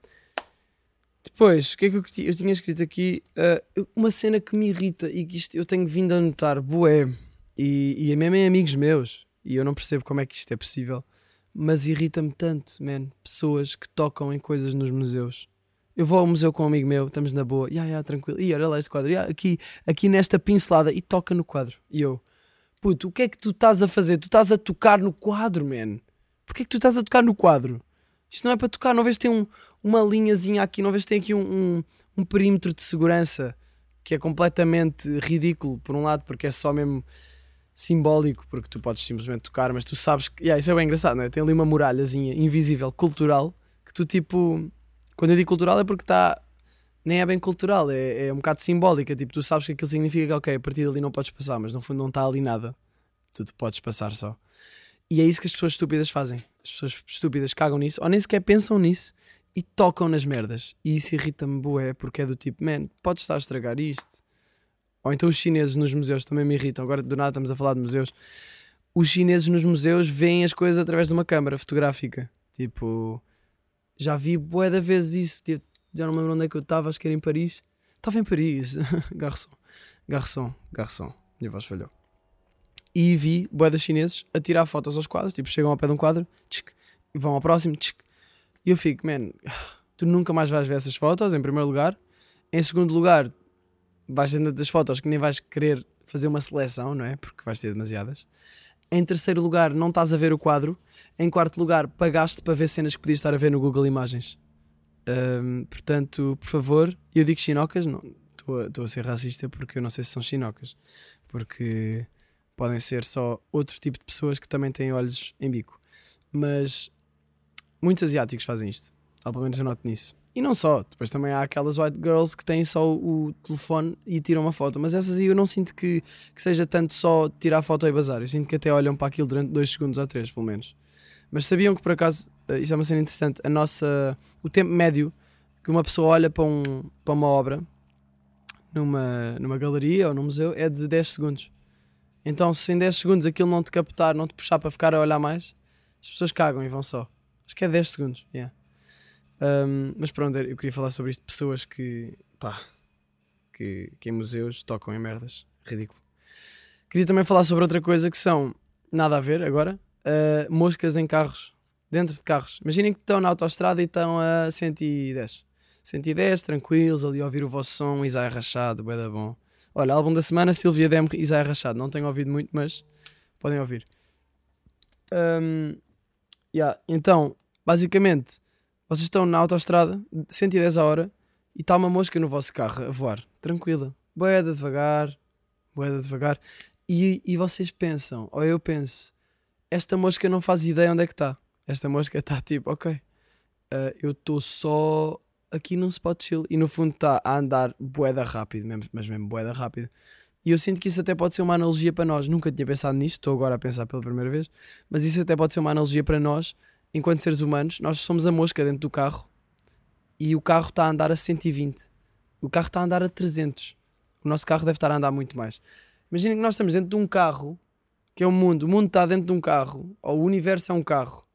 Depois, 1.24 1.72
o 1.72 1.76
que 1.76 1.86
é 1.86 1.90
que 1.90 1.96
eu, 1.96 2.02
eu 2.26 2.34
tinha 2.34 2.52
escrito 2.52 2.82
aqui? 2.82 3.22
Eu- 3.74 3.88
uma 3.94 4.10
cena 4.10 4.40
que 4.40 4.56
me 4.56 4.68
irrita 4.68 5.10
e 5.10 5.26
que 5.26 5.36
isto 5.36 5.56
eu 5.56 5.64
tenho 5.64 5.86
vindo 5.86 6.12
a 6.12 6.20
notar, 6.20 6.60
bué, 6.62 7.08
e, 7.58 7.94
e 7.98 8.12
é 8.12 8.16
mesmo 8.16 8.36
em 8.36 8.46
amigos 8.46 8.74
meus, 8.74 9.26
e 9.44 9.56
eu 9.56 9.64
não 9.64 9.74
percebo 9.74 10.04
como 10.04 10.20
é 10.20 10.26
que 10.26 10.34
isto 10.36 10.52
é 10.52 10.56
possível, 10.56 11.04
mas 11.52 11.88
irrita-me 11.88 12.32
tanto, 12.32 12.72
man, 12.82 13.08
pessoas 13.24 13.74
que 13.74 13.88
tocam 13.88 14.32
em 14.32 14.38
coisas 14.38 14.74
nos 14.74 14.90
museus. 14.90 15.48
Eu 15.96 16.06
vou 16.06 16.18
ao 16.18 16.26
museu 16.26 16.52
com 16.52 16.62
um 16.62 16.66
amigo 16.66 16.86
meu, 16.86 17.08
estamos 17.08 17.32
na 17.32 17.42
boa, 17.44 17.68
ya, 17.72 17.84
ya, 17.84 18.02
tranquilo, 18.02 18.40
e 18.40 18.54
olha 18.54 18.68
lá 18.68 18.78
este 18.78 18.90
quadro, 18.90 19.10
ya, 19.10 19.22
aqui, 19.24 19.58
aqui 19.86 20.08
nesta 20.08 20.38
pincelada, 20.38 20.92
e 20.92 21.02
toca 21.02 21.34
no 21.34 21.44
quadro. 21.44 21.76
E 21.90 22.00
eu, 22.00 22.20
puto, 22.80 23.08
o 23.08 23.12
que 23.12 23.22
é 23.22 23.28
que 23.28 23.38
tu 23.38 23.50
estás 23.50 23.82
a 23.82 23.88
fazer? 23.88 24.18
Tu 24.18 24.26
estás 24.26 24.52
a 24.52 24.58
tocar 24.58 24.98
no 25.00 25.12
quadro, 25.12 25.66
man. 25.66 25.98
Porquê 26.46 26.64
que 26.64 26.70
tu 26.70 26.78
estás 26.78 26.96
a 26.96 27.02
tocar 27.02 27.22
no 27.22 27.34
quadro? 27.34 27.82
Isto 28.30 28.44
não 28.44 28.52
é 28.52 28.56
para 28.56 28.68
tocar, 28.68 28.94
não 28.94 29.04
vês 29.04 29.18
tem 29.18 29.30
um, 29.30 29.46
uma 29.82 30.00
linhazinha 30.02 30.62
aqui, 30.62 30.80
não 30.80 30.92
vês 30.92 31.04
tem 31.04 31.18
aqui 31.18 31.34
um, 31.34 31.40
um, 31.40 31.84
um 32.16 32.24
perímetro 32.24 32.72
de 32.72 32.82
segurança 32.82 33.54
que 34.02 34.14
é 34.14 34.18
completamente 34.18 35.08
ridículo, 35.18 35.78
por 35.78 35.96
um 35.96 36.02
lado, 36.02 36.22
porque 36.24 36.46
é 36.46 36.52
só 36.52 36.72
mesmo 36.72 37.04
simbólico, 37.74 38.46
porque 38.48 38.68
tu 38.68 38.80
podes 38.80 39.04
simplesmente 39.04 39.42
tocar, 39.42 39.72
mas 39.72 39.84
tu 39.84 39.94
sabes 39.94 40.28
que. 40.28 40.44
Yeah, 40.44 40.58
isso 40.58 40.70
é 40.70 40.74
bem 40.74 40.84
engraçado, 40.84 41.16
não 41.16 41.24
é? 41.24 41.28
Tem 41.28 41.42
ali 41.42 41.52
uma 41.52 41.64
muralhazinha 41.64 42.32
invisível, 42.32 42.90
cultural, 42.90 43.52
que 43.84 43.92
tu 43.92 44.06
tipo. 44.06 44.70
Quando 45.16 45.32
eu 45.32 45.36
digo 45.36 45.48
cultural 45.48 45.78
é 45.78 45.84
porque 45.84 46.04
está. 46.04 46.40
Nem 47.04 47.20
é 47.20 47.26
bem 47.26 47.38
cultural, 47.38 47.90
é, 47.90 48.26
é 48.26 48.32
um 48.32 48.36
bocado 48.36 48.60
simbólica. 48.60 49.14
Tipo, 49.14 49.32
tu 49.32 49.42
sabes 49.42 49.66
que 49.66 49.72
aquilo 49.72 49.88
significa 49.88 50.26
que, 50.26 50.32
ok, 50.32 50.54
a 50.56 50.60
partir 50.60 50.84
dali 50.84 51.00
não 51.00 51.10
podes 51.10 51.30
passar, 51.30 51.58
mas 51.58 51.72
no 51.72 51.80
fundo 51.80 51.98
não 51.98 52.08
está 52.08 52.24
ali 52.24 52.40
nada. 52.40 52.74
Tu 53.32 53.44
te 53.44 53.52
podes 53.52 53.78
passar 53.78 54.14
só. 54.14 54.36
E 55.10 55.20
é 55.20 55.24
isso 55.24 55.40
que 55.40 55.46
as 55.46 55.52
pessoas 55.52 55.72
estúpidas 55.72 56.10
fazem. 56.10 56.38
As 56.64 56.72
pessoas 56.72 57.02
estúpidas 57.06 57.54
cagam 57.54 57.78
nisso, 57.78 58.00
ou 58.02 58.08
nem 58.08 58.20
sequer 58.20 58.40
pensam 58.40 58.78
nisso 58.78 59.12
e 59.54 59.62
tocam 59.62 60.08
nas 60.08 60.24
merdas. 60.24 60.74
E 60.84 60.96
isso 60.96 61.14
irrita-me, 61.14 61.60
bué, 61.60 61.94
porque 61.94 62.22
é 62.22 62.26
do 62.26 62.36
tipo, 62.36 62.62
man, 62.62 62.88
podes 63.02 63.22
estar 63.22 63.34
a 63.34 63.38
estragar 63.38 63.80
isto. 63.80 64.22
Ou 65.02 65.12
então 65.12 65.28
os 65.28 65.36
chineses 65.36 65.76
nos 65.76 65.94
museus 65.94 66.24
também 66.24 66.44
me 66.44 66.54
irritam. 66.54 66.84
Agora 66.84 67.02
do 67.02 67.16
nada 67.16 67.30
estamos 67.30 67.50
a 67.50 67.56
falar 67.56 67.74
de 67.74 67.80
museus. 67.80 68.12
Os 68.94 69.08
chineses 69.08 69.48
nos 69.48 69.64
museus 69.64 70.08
veem 70.08 70.44
as 70.44 70.52
coisas 70.52 70.78
através 70.78 71.06
de 71.06 71.14
uma 71.14 71.24
câmara 71.24 71.56
fotográfica. 71.56 72.28
Tipo, 72.52 73.22
já 73.96 74.16
vi 74.16 74.36
bué 74.36 74.68
da 74.68 74.80
vezes 74.80 75.14
isso. 75.14 75.42
Tipo, 75.42 75.64
já 75.94 76.06
não 76.06 76.12
me 76.12 76.18
lembro 76.18 76.34
onde 76.34 76.44
é 76.44 76.48
que 76.48 76.56
eu 76.56 76.60
estava, 76.60 76.88
acho 76.88 77.00
que 77.00 77.06
era 77.06 77.14
em 77.14 77.20
Paris. 77.20 77.62
Estava 77.96 78.18
em 78.18 78.24
Paris. 78.24 78.76
garçom, 79.14 79.50
garçom, 80.08 80.54
garçom. 80.72 81.14
Minha 81.40 81.50
voz 81.50 81.64
falhou. 81.64 81.95
E 82.98 83.14
vi 83.14 83.46
de 83.70 83.78
chineses 83.78 84.24
a 84.32 84.40
tirar 84.40 84.64
fotos 84.64 84.96
aos 84.96 85.06
quadros. 85.06 85.34
Tipo, 85.34 85.48
chegam 85.50 85.70
ao 85.70 85.76
pé 85.76 85.86
de 85.86 85.92
um 85.92 85.96
quadro, 85.98 86.26
tchic, 86.48 86.72
vão 87.14 87.34
ao 87.34 87.40
próximo, 87.42 87.76
tchic. 87.76 87.98
E 88.64 88.70
eu 88.70 88.76
fico, 88.76 89.06
man, 89.06 89.32
tu 89.98 90.06
nunca 90.06 90.32
mais 90.32 90.48
vais 90.48 90.66
ver 90.66 90.76
essas 90.76 90.96
fotos, 90.96 91.34
em 91.34 91.42
primeiro 91.42 91.66
lugar. 91.66 91.94
Em 92.50 92.62
segundo 92.62 92.94
lugar, 92.94 93.30
vais 94.08 94.32
ter 94.32 94.42
tantas 94.42 94.68
fotos 94.70 94.98
que 95.00 95.08
nem 95.10 95.18
vais 95.18 95.40
querer 95.40 95.86
fazer 96.06 96.26
uma 96.28 96.40
seleção, 96.40 96.94
não 96.94 97.04
é? 97.04 97.16
Porque 97.16 97.42
vais 97.44 97.60
ter 97.60 97.70
demasiadas. 97.72 98.26
Em 98.90 99.04
terceiro 99.04 99.42
lugar, 99.42 99.74
não 99.74 99.88
estás 99.90 100.14
a 100.14 100.16
ver 100.16 100.32
o 100.32 100.38
quadro. 100.38 100.78
Em 101.18 101.28
quarto 101.28 101.58
lugar, 101.58 101.86
pagaste 101.88 102.40
para 102.40 102.54
ver 102.54 102.68
cenas 102.68 102.96
que 102.96 103.02
podias 103.02 103.18
estar 103.18 103.34
a 103.34 103.36
ver 103.36 103.50
no 103.50 103.60
Google 103.60 103.86
Imagens. 103.86 104.38
Ahm, 105.06 105.64
portanto, 105.68 106.36
por 106.40 106.46
favor, 106.46 106.96
eu 107.14 107.24
digo 107.24 107.38
chinocas, 107.40 107.84
não 107.84 108.02
estou 108.38 108.82
a- 108.82 108.84
a 108.84 108.88
ser 108.88 109.04
racista 109.04 109.48
porque 109.50 109.78
eu 109.78 109.82
não 109.82 109.90
sei 109.90 110.02
se 110.02 110.10
são 110.10 110.22
chinocas, 110.22 110.76
porque 111.28 112.06
podem 112.56 112.80
ser 112.80 113.04
só 113.04 113.38
outro 113.52 113.78
tipo 113.78 113.98
de 113.98 114.04
pessoas 114.04 114.38
que 114.38 114.48
também 114.48 114.72
têm 114.72 114.92
olhos 114.92 115.34
em 115.38 115.50
bico. 115.50 115.80
Mas 116.32 116.90
muitos 117.80 118.02
asiáticos 118.02 118.44
fazem 118.44 118.68
isto, 118.68 118.92
ou 119.24 119.32
pelo 119.32 119.44
menos 119.44 119.58
eu 119.58 119.64
noto 119.64 119.80
nisso. 119.84 120.16
E 120.34 120.42
não 120.42 120.54
só, 120.54 120.82
depois 120.82 121.08
também 121.08 121.32
há 121.32 121.42
aquelas 121.42 121.78
white 121.78 121.96
girls 121.96 122.36
que 122.36 122.44
têm 122.44 122.62
só 122.62 122.92
o 122.92 123.32
telefone 123.42 123.96
e 124.06 124.20
tiram 124.20 124.42
uma 124.42 124.52
foto, 124.52 124.78
mas 124.78 124.92
essas 124.92 125.18
aí 125.18 125.26
eu 125.26 125.34
não 125.34 125.46
sinto 125.46 125.74
que, 125.74 126.02
que 126.34 126.42
seja 126.42 126.66
tanto 126.66 126.92
só 126.92 127.30
tirar 127.40 127.62
foto 127.62 127.86
e 127.86 127.92
bazar, 127.92 128.20
eu 128.20 128.28
sinto 128.28 128.46
que 128.46 128.56
até 128.56 128.70
olham 128.70 128.94
para 128.94 129.06
aquilo 129.06 129.26
durante 129.26 129.50
dois 129.50 129.70
segundos 129.70 129.96
ou 129.96 130.06
três, 130.06 130.30
pelo 130.30 130.44
menos. 130.44 130.76
Mas 131.30 131.46
sabiam 131.46 131.74
que 131.74 131.80
por 131.80 131.92
acaso, 131.92 132.28
eh, 132.48 132.58
isto 132.58 132.72
é 132.72 132.74
uma 132.74 132.84
cena 132.84 133.00
interessante, 133.00 133.40
a 133.42 133.48
nossa, 133.48 134.16
o 134.42 134.50
tempo 134.50 134.70
médio 134.70 135.10
que 135.64 135.70
uma 135.70 135.82
pessoa 135.82 136.08
olha 136.08 136.28
para, 136.28 136.44
um, 136.44 136.84
para 137.02 137.14
uma 137.14 137.26
obra 137.26 137.62
numa, 138.74 139.38
numa 139.40 139.56
galeria 139.56 140.08
ou 140.08 140.14
num 140.14 140.24
museu 140.24 140.52
é 140.54 140.68
de 140.68 140.86
10 140.86 141.08
segundos. 141.08 141.50
Então, 142.28 142.52
se 142.52 142.72
em 142.72 142.78
10 142.78 142.96
segundos 142.96 143.24
aquilo 143.24 143.48
não 143.48 143.62
te 143.62 143.70
captar, 143.70 144.12
não 144.12 144.26
te 144.26 144.34
puxar 144.34 144.58
para 144.58 144.68
ficar 144.68 144.92
a 144.92 145.00
olhar 145.00 145.16
mais, 145.16 145.54
as 146.02 146.10
pessoas 146.10 146.32
cagam 146.32 146.60
e 146.64 146.68
vão 146.68 146.82
só. 146.82 147.08
Acho 147.46 147.54
que 147.54 147.64
é 147.64 147.68
10 147.68 147.88
segundos. 147.88 148.26
Yeah. 148.34 148.52
Um, 149.40 149.94
mas 149.96 150.10
pronto, 150.10 150.36
eu 150.36 150.56
queria 150.56 150.72
falar 150.72 150.90
sobre 150.90 151.12
isto. 151.12 151.24
Pessoas 151.24 151.64
que, 151.64 152.18
pá, 152.40 152.60
que, 153.52 153.92
que 154.00 154.08
em 154.08 154.12
museus 154.12 154.64
tocam 154.64 154.92
em 154.92 154.98
merdas. 154.98 155.46
Ridículo. 155.64 156.00
Queria 156.90 157.06
também 157.06 157.22
falar 157.22 157.44
sobre 157.44 157.62
outra 157.62 157.80
coisa 157.80 158.10
que 158.10 158.18
são, 158.18 158.52
nada 158.90 159.18
a 159.18 159.20
ver 159.20 159.40
agora, 159.44 159.78
uh, 160.04 160.52
moscas 160.52 160.96
em 160.96 161.06
carros. 161.06 161.54
dentro 161.88 162.12
de 162.12 162.24
carros. 162.24 162.58
Imaginem 162.60 162.92
que 162.92 162.98
estão 162.98 163.20
na 163.20 163.28
autostrada 163.28 163.80
e 163.80 163.84
estão 163.84 164.18
a 164.18 164.50
110. 164.50 165.44
110, 165.80 166.42
tranquilos, 166.42 167.04
ali 167.04 167.20
a 167.20 167.24
ouvir 167.24 167.44
o 167.44 167.48
vosso 167.48 167.70
som, 167.70 168.04
Isaia 168.04 168.30
Rachado, 168.30 168.82
bué 168.82 168.96
da 168.96 169.08
bom. 169.08 169.36
Olha, 169.78 169.92
álbum 169.92 170.10
da 170.10 170.22
semana, 170.22 170.54
Silvia 170.54 170.88
Dem, 170.88 171.06
Isaia 171.12 171.42
Rachado. 171.42 171.78
Não 171.78 171.90
tenho 171.90 172.06
ouvido 172.06 172.30
muito, 172.30 172.48
mas 172.50 172.82
podem 173.38 173.60
ouvir. 173.60 173.86
Um, 175.12 175.76
yeah, 176.54 176.80
Então, 176.88 177.36
basicamente, 177.62 178.40
vocês 178.88 179.02
estão 179.02 179.26
na 179.26 179.36
autostrada, 179.36 180.02
110 180.30 180.78
a 180.78 180.84
hora, 180.84 181.12
e 181.54 181.60
está 181.60 181.76
uma 181.76 181.90
mosca 181.90 182.18
no 182.18 182.26
vosso 182.26 182.54
carro 182.54 182.84
a 182.84 182.90
voar, 182.90 183.22
tranquila. 183.38 183.94
Boeda 184.16 184.54
devagar, 184.54 185.14
boeda 185.74 186.00
devagar. 186.00 186.40
E, 186.88 187.20
e 187.22 187.36
vocês 187.36 187.70
pensam, 187.70 188.30
ou 188.32 188.42
eu 188.42 188.58
penso, 188.58 189.12
esta 189.70 189.94
mosca 189.94 190.26
não 190.26 190.40
faz 190.40 190.64
ideia 190.64 190.90
onde 190.90 191.02
é 191.02 191.06
que 191.06 191.12
está. 191.12 191.36
Esta 191.66 191.86
mosca 191.86 192.18
está 192.18 192.40
tipo, 192.40 192.70
ok, 192.72 192.92
uh, 192.92 192.98
eu 194.02 194.12
estou 194.12 194.40
só 194.40 195.20
aqui 195.56 195.76
num 195.76 195.88
spot 195.88 196.22
chill. 196.22 196.44
E 196.48 196.56
no 196.56 196.68
fundo 196.68 196.92
está 196.92 197.20
a 197.24 197.38
andar 197.38 197.74
boeda 197.80 198.22
rápido, 198.22 198.66
mesmo, 198.66 198.84
mas 198.92 199.08
mesmo 199.08 199.26
boeda 199.26 199.52
rápido. 199.52 199.88
E 200.44 200.50
eu 200.50 200.58
sinto 200.58 200.80
que 200.80 200.88
isso 200.88 201.00
até 201.00 201.14
pode 201.14 201.34
ser 201.34 201.42
uma 201.42 201.54
analogia 201.54 201.92
para 201.92 202.04
nós. 202.04 202.28
Nunca 202.28 202.52
tinha 202.52 202.64
pensado 202.64 202.96
nisto, 202.96 203.14
estou 203.14 203.34
agora 203.34 203.56
a 203.56 203.58
pensar 203.58 203.86
pela 203.86 204.00
primeira 204.00 204.30
vez. 204.30 204.48
Mas 204.88 205.04
isso 205.04 205.20
até 205.20 205.34
pode 205.34 205.52
ser 205.52 205.60
uma 205.60 205.72
analogia 205.72 206.04
para 206.04 206.20
nós, 206.20 206.54
enquanto 206.94 207.20
seres 207.20 207.40
humanos. 207.40 207.80
Nós 207.80 208.00
somos 208.00 208.26
a 208.26 208.32
mosca 208.32 208.64
dentro 208.64 208.80
do 208.80 208.90
carro 208.90 209.28
e 210.20 210.36
o 210.36 210.40
carro 210.40 210.68
está 210.68 210.84
a 210.84 210.90
andar 210.90 211.10
a 211.10 211.16
120. 211.16 211.90
O 212.40 212.48
carro 212.48 212.68
está 212.68 212.80
a 212.80 212.84
andar 212.84 213.02
a 213.02 213.08
300. 213.08 213.76
O 214.24 214.28
nosso 214.28 214.46
carro 214.46 214.64
deve 214.64 214.76
estar 214.76 214.90
a 214.90 214.96
andar 214.96 215.10
muito 215.10 215.36
mais. 215.36 215.60
Imaginem 216.10 216.36
que 216.36 216.42
nós 216.42 216.54
estamos 216.54 216.74
dentro 216.74 216.90
de 216.90 216.96
um 216.96 217.06
carro, 217.06 217.58
que 218.14 218.22
é 218.22 218.26
o 218.26 218.32
mundo. 218.32 218.64
O 218.64 218.68
mundo 218.68 218.86
está 218.86 219.04
dentro 219.04 219.26
de 219.26 219.32
um 219.32 219.40
carro, 219.40 219.96
ou 220.00 220.20
o 220.20 220.24
universo 220.24 220.70
é 220.70 220.74
um 220.74 220.82
carro, 220.82 221.26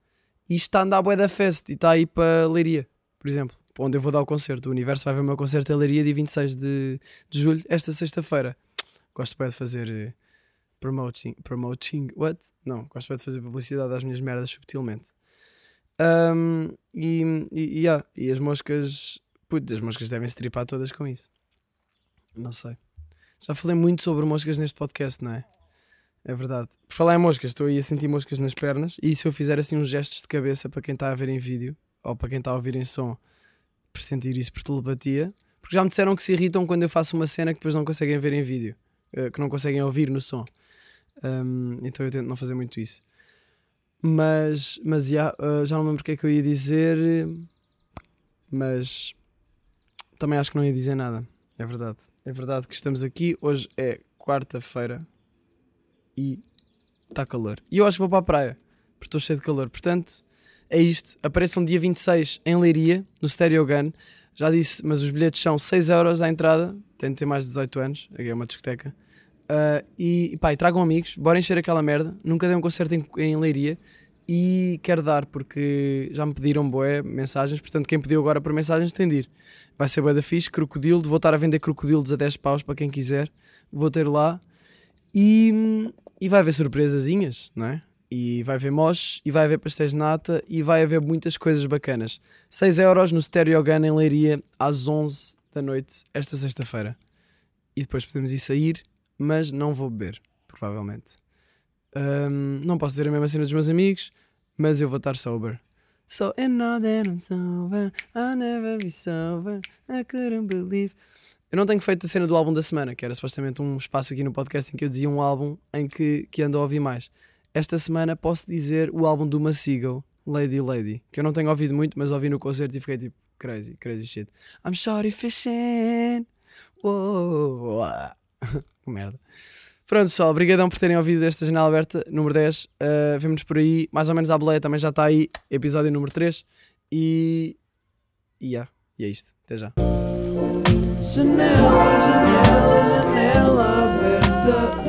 e 0.52 0.56
isto 0.56 0.66
está 0.66 0.80
a 0.80 0.84
andar 0.84 1.08
a 1.08 1.16
da 1.16 1.30
fest 1.30 1.70
e 1.70 1.74
está 1.76 1.92
aí 1.92 2.06
para 2.06 2.46
Leiria, 2.46 2.86
por 3.18 3.30
exemplo, 3.30 3.56
onde 3.80 3.98
eu 3.98 4.02
vou 4.02 4.12
dar 4.12 4.22
o 4.22 4.26
concerto. 4.26 4.70
O 4.70 4.72
universo 4.72 5.06
vai 5.06 5.14
ver 5.14 5.22
o 5.22 5.24
meu 5.24 5.38
concerto 5.38 5.72
em 5.72 5.76
Leiria 5.76 6.04
dia 6.04 6.14
26 6.14 6.56
de, 6.56 7.00
de 7.30 7.42
julho, 7.42 7.64
esta 7.68 7.92
sexta-feira. 7.92 8.56
Gosto 9.14 9.38
bem 9.38 9.50
de 9.50 9.56
fazer 9.56 9.90
eh, 9.90 10.14
promoting, 10.80 11.34
promoting, 11.44 12.08
what? 12.16 12.40
Não, 12.66 12.86
gosto 12.86 13.10
bem 13.10 13.18
de 13.18 13.24
fazer 13.24 13.42
publicidade 13.42 13.94
às 13.94 14.04
minhas 14.04 14.22
merdas 14.22 14.50
subtilmente. 14.50 15.12
Um, 16.00 16.70
e, 16.94 17.48
e, 17.52 17.80
yeah, 17.80 18.04
e 18.16 18.32
as 18.32 18.40
moscas, 18.40 19.20
putz, 19.48 19.72
as 19.72 19.80
moscas 19.80 20.10
devem 20.10 20.28
se 20.28 20.36
tripar 20.36 20.66
todas 20.66 20.92
com 20.92 21.06
isso. 21.06 21.30
Não 22.36 22.52
sei. 22.52 22.78
Já 23.40 23.54
falei 23.54 23.76
muito 23.76 24.02
sobre 24.04 24.26
moscas 24.26 24.58
neste 24.58 24.76
podcast, 24.76 25.24
não 25.24 25.34
é? 25.34 25.46
É 26.24 26.36
verdade. 26.36 26.70
Por 26.88 26.94
falar 26.94 27.16
em 27.16 27.18
moscas, 27.18 27.52
estou 27.52 27.68
aí 27.68 27.78
a 27.78 27.84
sentir 27.84 28.08
moscas 28.08 28.40
nas 28.40 28.54
pernas. 28.54 28.98
E 29.02 29.16
se 29.16 29.28
eu 29.28 29.32
fizer 29.32 29.60
assim 29.60 29.76
uns 29.78 29.90
gestos 29.90 30.22
de 30.22 30.28
cabeça 30.28 30.70
para 30.70 30.82
quem 30.82 30.94
está 30.94 31.12
a 31.12 31.16
ver 31.16 31.30
em 31.30 31.40
vídeo, 31.40 31.76
ou 32.04 32.16
para 32.16 32.30
quem 32.30 32.38
está 32.38 32.52
a 32.52 32.56
ouvir 32.56 32.76
em 32.76 32.86
som, 32.86 33.18
por 33.92 34.02
sentir 34.02 34.38
isso 34.38 34.52
por 34.52 34.64
telepatia, 34.64 35.34
porque 35.62 35.76
já 35.76 35.84
me 35.84 35.90
disseram 35.90 36.16
que 36.16 36.24
se 36.24 36.34
irritam 36.34 36.66
quando 36.66 36.84
eu 36.84 36.90
faço 36.90 37.16
uma 37.16 37.28
cena 37.28 37.54
que 37.54 37.60
depois 37.60 37.76
não 37.76 37.86
conseguem 37.86 38.18
ver 38.18 38.34
em 38.34 38.44
vídeo, 38.44 38.76
eh, 39.14 39.30
que 39.30 39.40
não 39.40 39.50
conseguem 39.50 39.82
ouvir 39.82 40.10
no 40.10 40.20
som. 40.20 40.46
Um, 41.24 41.78
então 41.84 42.06
eu 42.06 42.12
tento 42.12 42.28
não 42.28 42.36
fazer 42.36 42.56
muito 42.56 42.80
isso. 42.80 43.04
Mas, 44.02 44.80
mas 44.84 45.08
já, 45.08 45.36
uh, 45.40 45.66
já 45.66 45.78
não 45.78 45.84
lembro 45.84 46.02
o 46.02 46.04
que 46.04 46.12
é 46.12 46.18
que 46.18 46.26
eu 46.26 46.30
ia 46.30 46.42
dizer, 46.42 46.98
mas 48.50 49.14
também 50.18 50.40
acho 50.40 50.52
que 50.52 50.58
não 50.58 50.66
ia 50.66 50.74
dizer 50.74 50.96
nada. 50.96 51.28
É 51.58 51.66
verdade. 51.66 52.00
É 52.26 52.32
verdade 52.32 52.68
que 52.68 52.74
estamos 52.74 53.04
aqui. 53.04 53.38
Hoje 53.40 53.70
é 53.78 54.02
quarta-feira 54.18 55.06
e 56.18 56.40
está 57.10 57.26
calor. 57.26 57.60
E 57.70 57.78
eu 57.78 57.86
acho 57.86 57.96
que 57.96 58.00
vou 58.00 58.10
para 58.10 58.20
a 58.20 58.24
praia, 58.24 58.60
porque 58.94 59.08
estou 59.08 59.20
cheio 59.20 59.38
de 59.38 59.46
calor. 59.46 59.70
Portanto, 59.70 60.24
é 60.72 60.82
isto. 60.82 61.18
Apareçam 61.22 61.64
dia 61.64 61.80
26 61.80 62.40
em 62.46 62.56
Leiria, 62.56 63.06
no 63.22 63.28
Stereo 63.28 63.66
Gun. 63.66 63.92
Já 64.34 64.50
disse, 64.50 64.84
mas 64.86 65.04
os 65.04 65.12
bilhetes 65.12 65.42
são 65.42 65.60
6 65.60 65.90
euros 65.90 66.22
à 66.22 66.30
entrada. 66.30 66.76
Tem 66.98 67.10
de 67.10 67.18
ter 67.18 67.26
mais 67.26 67.44
de 67.44 67.50
18 67.50 67.80
anos. 67.80 68.10
Aqui 68.14 68.30
é 68.30 68.34
uma 68.34 68.46
discoteca. 68.46 68.96
Uh, 69.44 69.86
e 70.00 70.38
pá, 70.40 70.54
e 70.54 70.58
tragam 70.58 70.82
amigos, 70.82 71.16
bora 71.18 71.38
encher 71.38 71.58
aquela 71.58 71.82
merda. 71.82 72.16
Nunca 72.24 72.48
dei 72.48 72.56
um 72.56 72.62
concerto 72.62 72.96
em, 72.96 73.06
em 73.18 73.36
Leiria 73.36 73.78
e 74.28 74.80
quero 74.82 75.04
dar 75.04 75.26
porque 75.26 76.10
já 76.14 76.26
me 76.26 76.34
pediram 76.34 76.70
boé 76.70 77.02
mensagens. 77.02 77.60
Portanto, 77.60 77.86
quem 77.86 78.00
pediu 78.00 78.22
agora 78.22 78.40
por 78.40 78.54
mensagens 78.54 78.94
tem 78.94 79.10
de 79.10 79.16
ir. 79.16 79.30
Vai 79.78 79.90
ser 79.90 80.02
boé 80.02 80.14
da 80.14 80.22
fixe. 80.22 80.50
Crocodilo, 80.50 81.02
vou 81.02 81.18
estar 81.18 81.34
a 81.34 81.38
vender 81.38 81.60
crocodilos 81.60 82.14
a 82.14 82.16
10 82.16 82.38
paus 82.38 82.64
para 82.64 82.76
quem 82.76 82.90
quiser. 82.90 83.30
Vou 83.70 83.92
ter 83.92 84.08
lá 84.08 84.40
e, 85.14 85.92
e 86.20 86.30
vai 86.30 86.40
haver 86.40 86.54
surpresazinhas, 86.54 87.52
não 87.54 87.66
é? 87.66 87.82
E 88.12 88.44
vai 88.44 88.56
haver 88.56 88.72
moches, 88.72 89.22
e 89.24 89.32
vai 89.32 89.46
haver 89.46 89.58
pastéis 89.58 89.92
de 89.92 89.98
nata, 89.98 90.44
e 90.48 90.62
vai 90.62 90.84
haver 90.84 91.00
muitas 91.00 91.38
coisas 91.38 91.66
bacanas. 91.66 92.20
6 92.50 92.80
euros 92.80 93.12
no 93.12 93.22
Stereo 93.22 93.64
Gun 93.64 93.86
em 93.86 93.92
Leiria 93.92 94.44
às 94.60 94.88
11 94.88 95.38
da 95.54 95.62
noite, 95.62 96.04
esta 96.14 96.36
sexta-feira. 96.36 96.98
E 97.76 97.82
depois 97.82 98.06
podemos 98.06 98.34
ir 98.34 98.40
sair, 98.40 98.84
mas 99.18 99.52
não 99.52 99.74
vou 99.74 99.90
beber, 99.90 100.22
provavelmente. 100.46 101.16
Um, 101.96 102.62
não 102.66 102.78
posso 102.78 102.94
dizer 102.94 103.08
a 103.08 103.12
mesma 103.12 103.28
cena 103.28 103.46
dos 103.46 103.54
meus 103.54 103.70
amigos, 103.70 104.12
mas 104.58 104.82
eu 104.82 104.90
vou 104.90 104.98
estar 104.98 105.16
sober. 105.16 105.60
So, 106.08 106.34
and 106.38 106.58
now 106.58 106.82
that 106.82 107.08
I'm 107.08 107.20
sober, 107.20 107.94
I'll 108.14 108.36
never 108.36 108.78
be 108.78 108.90
sober, 108.90 109.62
I 109.88 110.04
couldn't 110.04 110.48
believe. 110.48 110.94
Eu 111.50 111.58
não 111.58 111.66
tenho 111.66 111.80
feito 111.80 112.06
a 112.06 112.10
cena 112.10 112.28
do 112.28 112.36
álbum 112.36 112.54
da 112.54 112.62
semana, 112.62 112.94
que 112.94 113.06
era 113.06 113.16
supostamente 113.16 113.62
um 113.62 113.78
espaço 113.78 114.14
aqui 114.14 114.24
no 114.24 114.34
podcast 114.34 114.74
em 114.74 114.78
que 114.78 114.84
eu 114.84 114.90
dizia 114.90 115.10
um 115.10 115.22
álbum 115.22 115.58
em 115.74 115.88
que, 115.88 116.28
que 116.30 116.44
ando 116.44 116.58
a 116.58 116.62
ouvir 116.62 116.80
mais. 116.82 117.10
Esta 117.54 117.78
semana 117.78 118.16
posso 118.16 118.46
dizer 118.48 118.90
o 118.94 119.06
álbum 119.06 119.28
do 119.28 119.40
Massigo, 119.40 120.04
Lady 120.26 120.62
Lady, 120.62 121.04
que 121.12 121.20
eu 121.20 121.24
não 121.24 121.34
tenho 121.34 121.50
ouvido 121.50 121.74
muito, 121.74 122.00
mas 122.00 122.10
ouvi 122.10 122.30
no 122.30 122.40
concerto 122.40 122.78
e 122.78 122.80
fiquei 122.80 122.98
tipo, 122.98 123.16
crazy, 123.38 123.76
crazy 123.78 124.08
shit. 124.08 124.30
I'm 124.66 124.74
shorty 124.74 125.12
fishing. 125.12 126.26
Uou, 126.82 127.82
merda. 128.88 129.20
Pronto, 129.86 130.08
pessoal, 130.10 130.30
obrigadão 130.30 130.70
por 130.70 130.80
terem 130.80 130.96
ouvido 130.96 131.26
esta 131.26 131.46
janela 131.46 131.68
aberta, 131.68 132.02
número 132.10 132.34
10. 132.34 132.64
Uh, 132.64 133.20
Vemo-nos 133.20 133.44
por 133.44 133.58
aí, 133.58 133.90
mais 133.92 134.08
ou 134.08 134.16
menos 134.16 134.32
a 134.32 134.38
boleia 134.38 134.62
também 134.62 134.80
já 134.80 134.88
está 134.88 135.04
aí, 135.04 135.30
episódio 135.50 135.92
número 135.92 136.14
3. 136.14 136.46
E. 136.90 137.58
E 138.40 138.48
yeah, 138.48 138.72
e 138.98 139.04
é 139.04 139.10
isto. 139.10 139.34
Até 139.44 139.58
já. 139.58 139.74
Janela, 141.14 142.00
janela, 142.08 142.86
janela 142.88 143.98
aberta. 143.98 144.82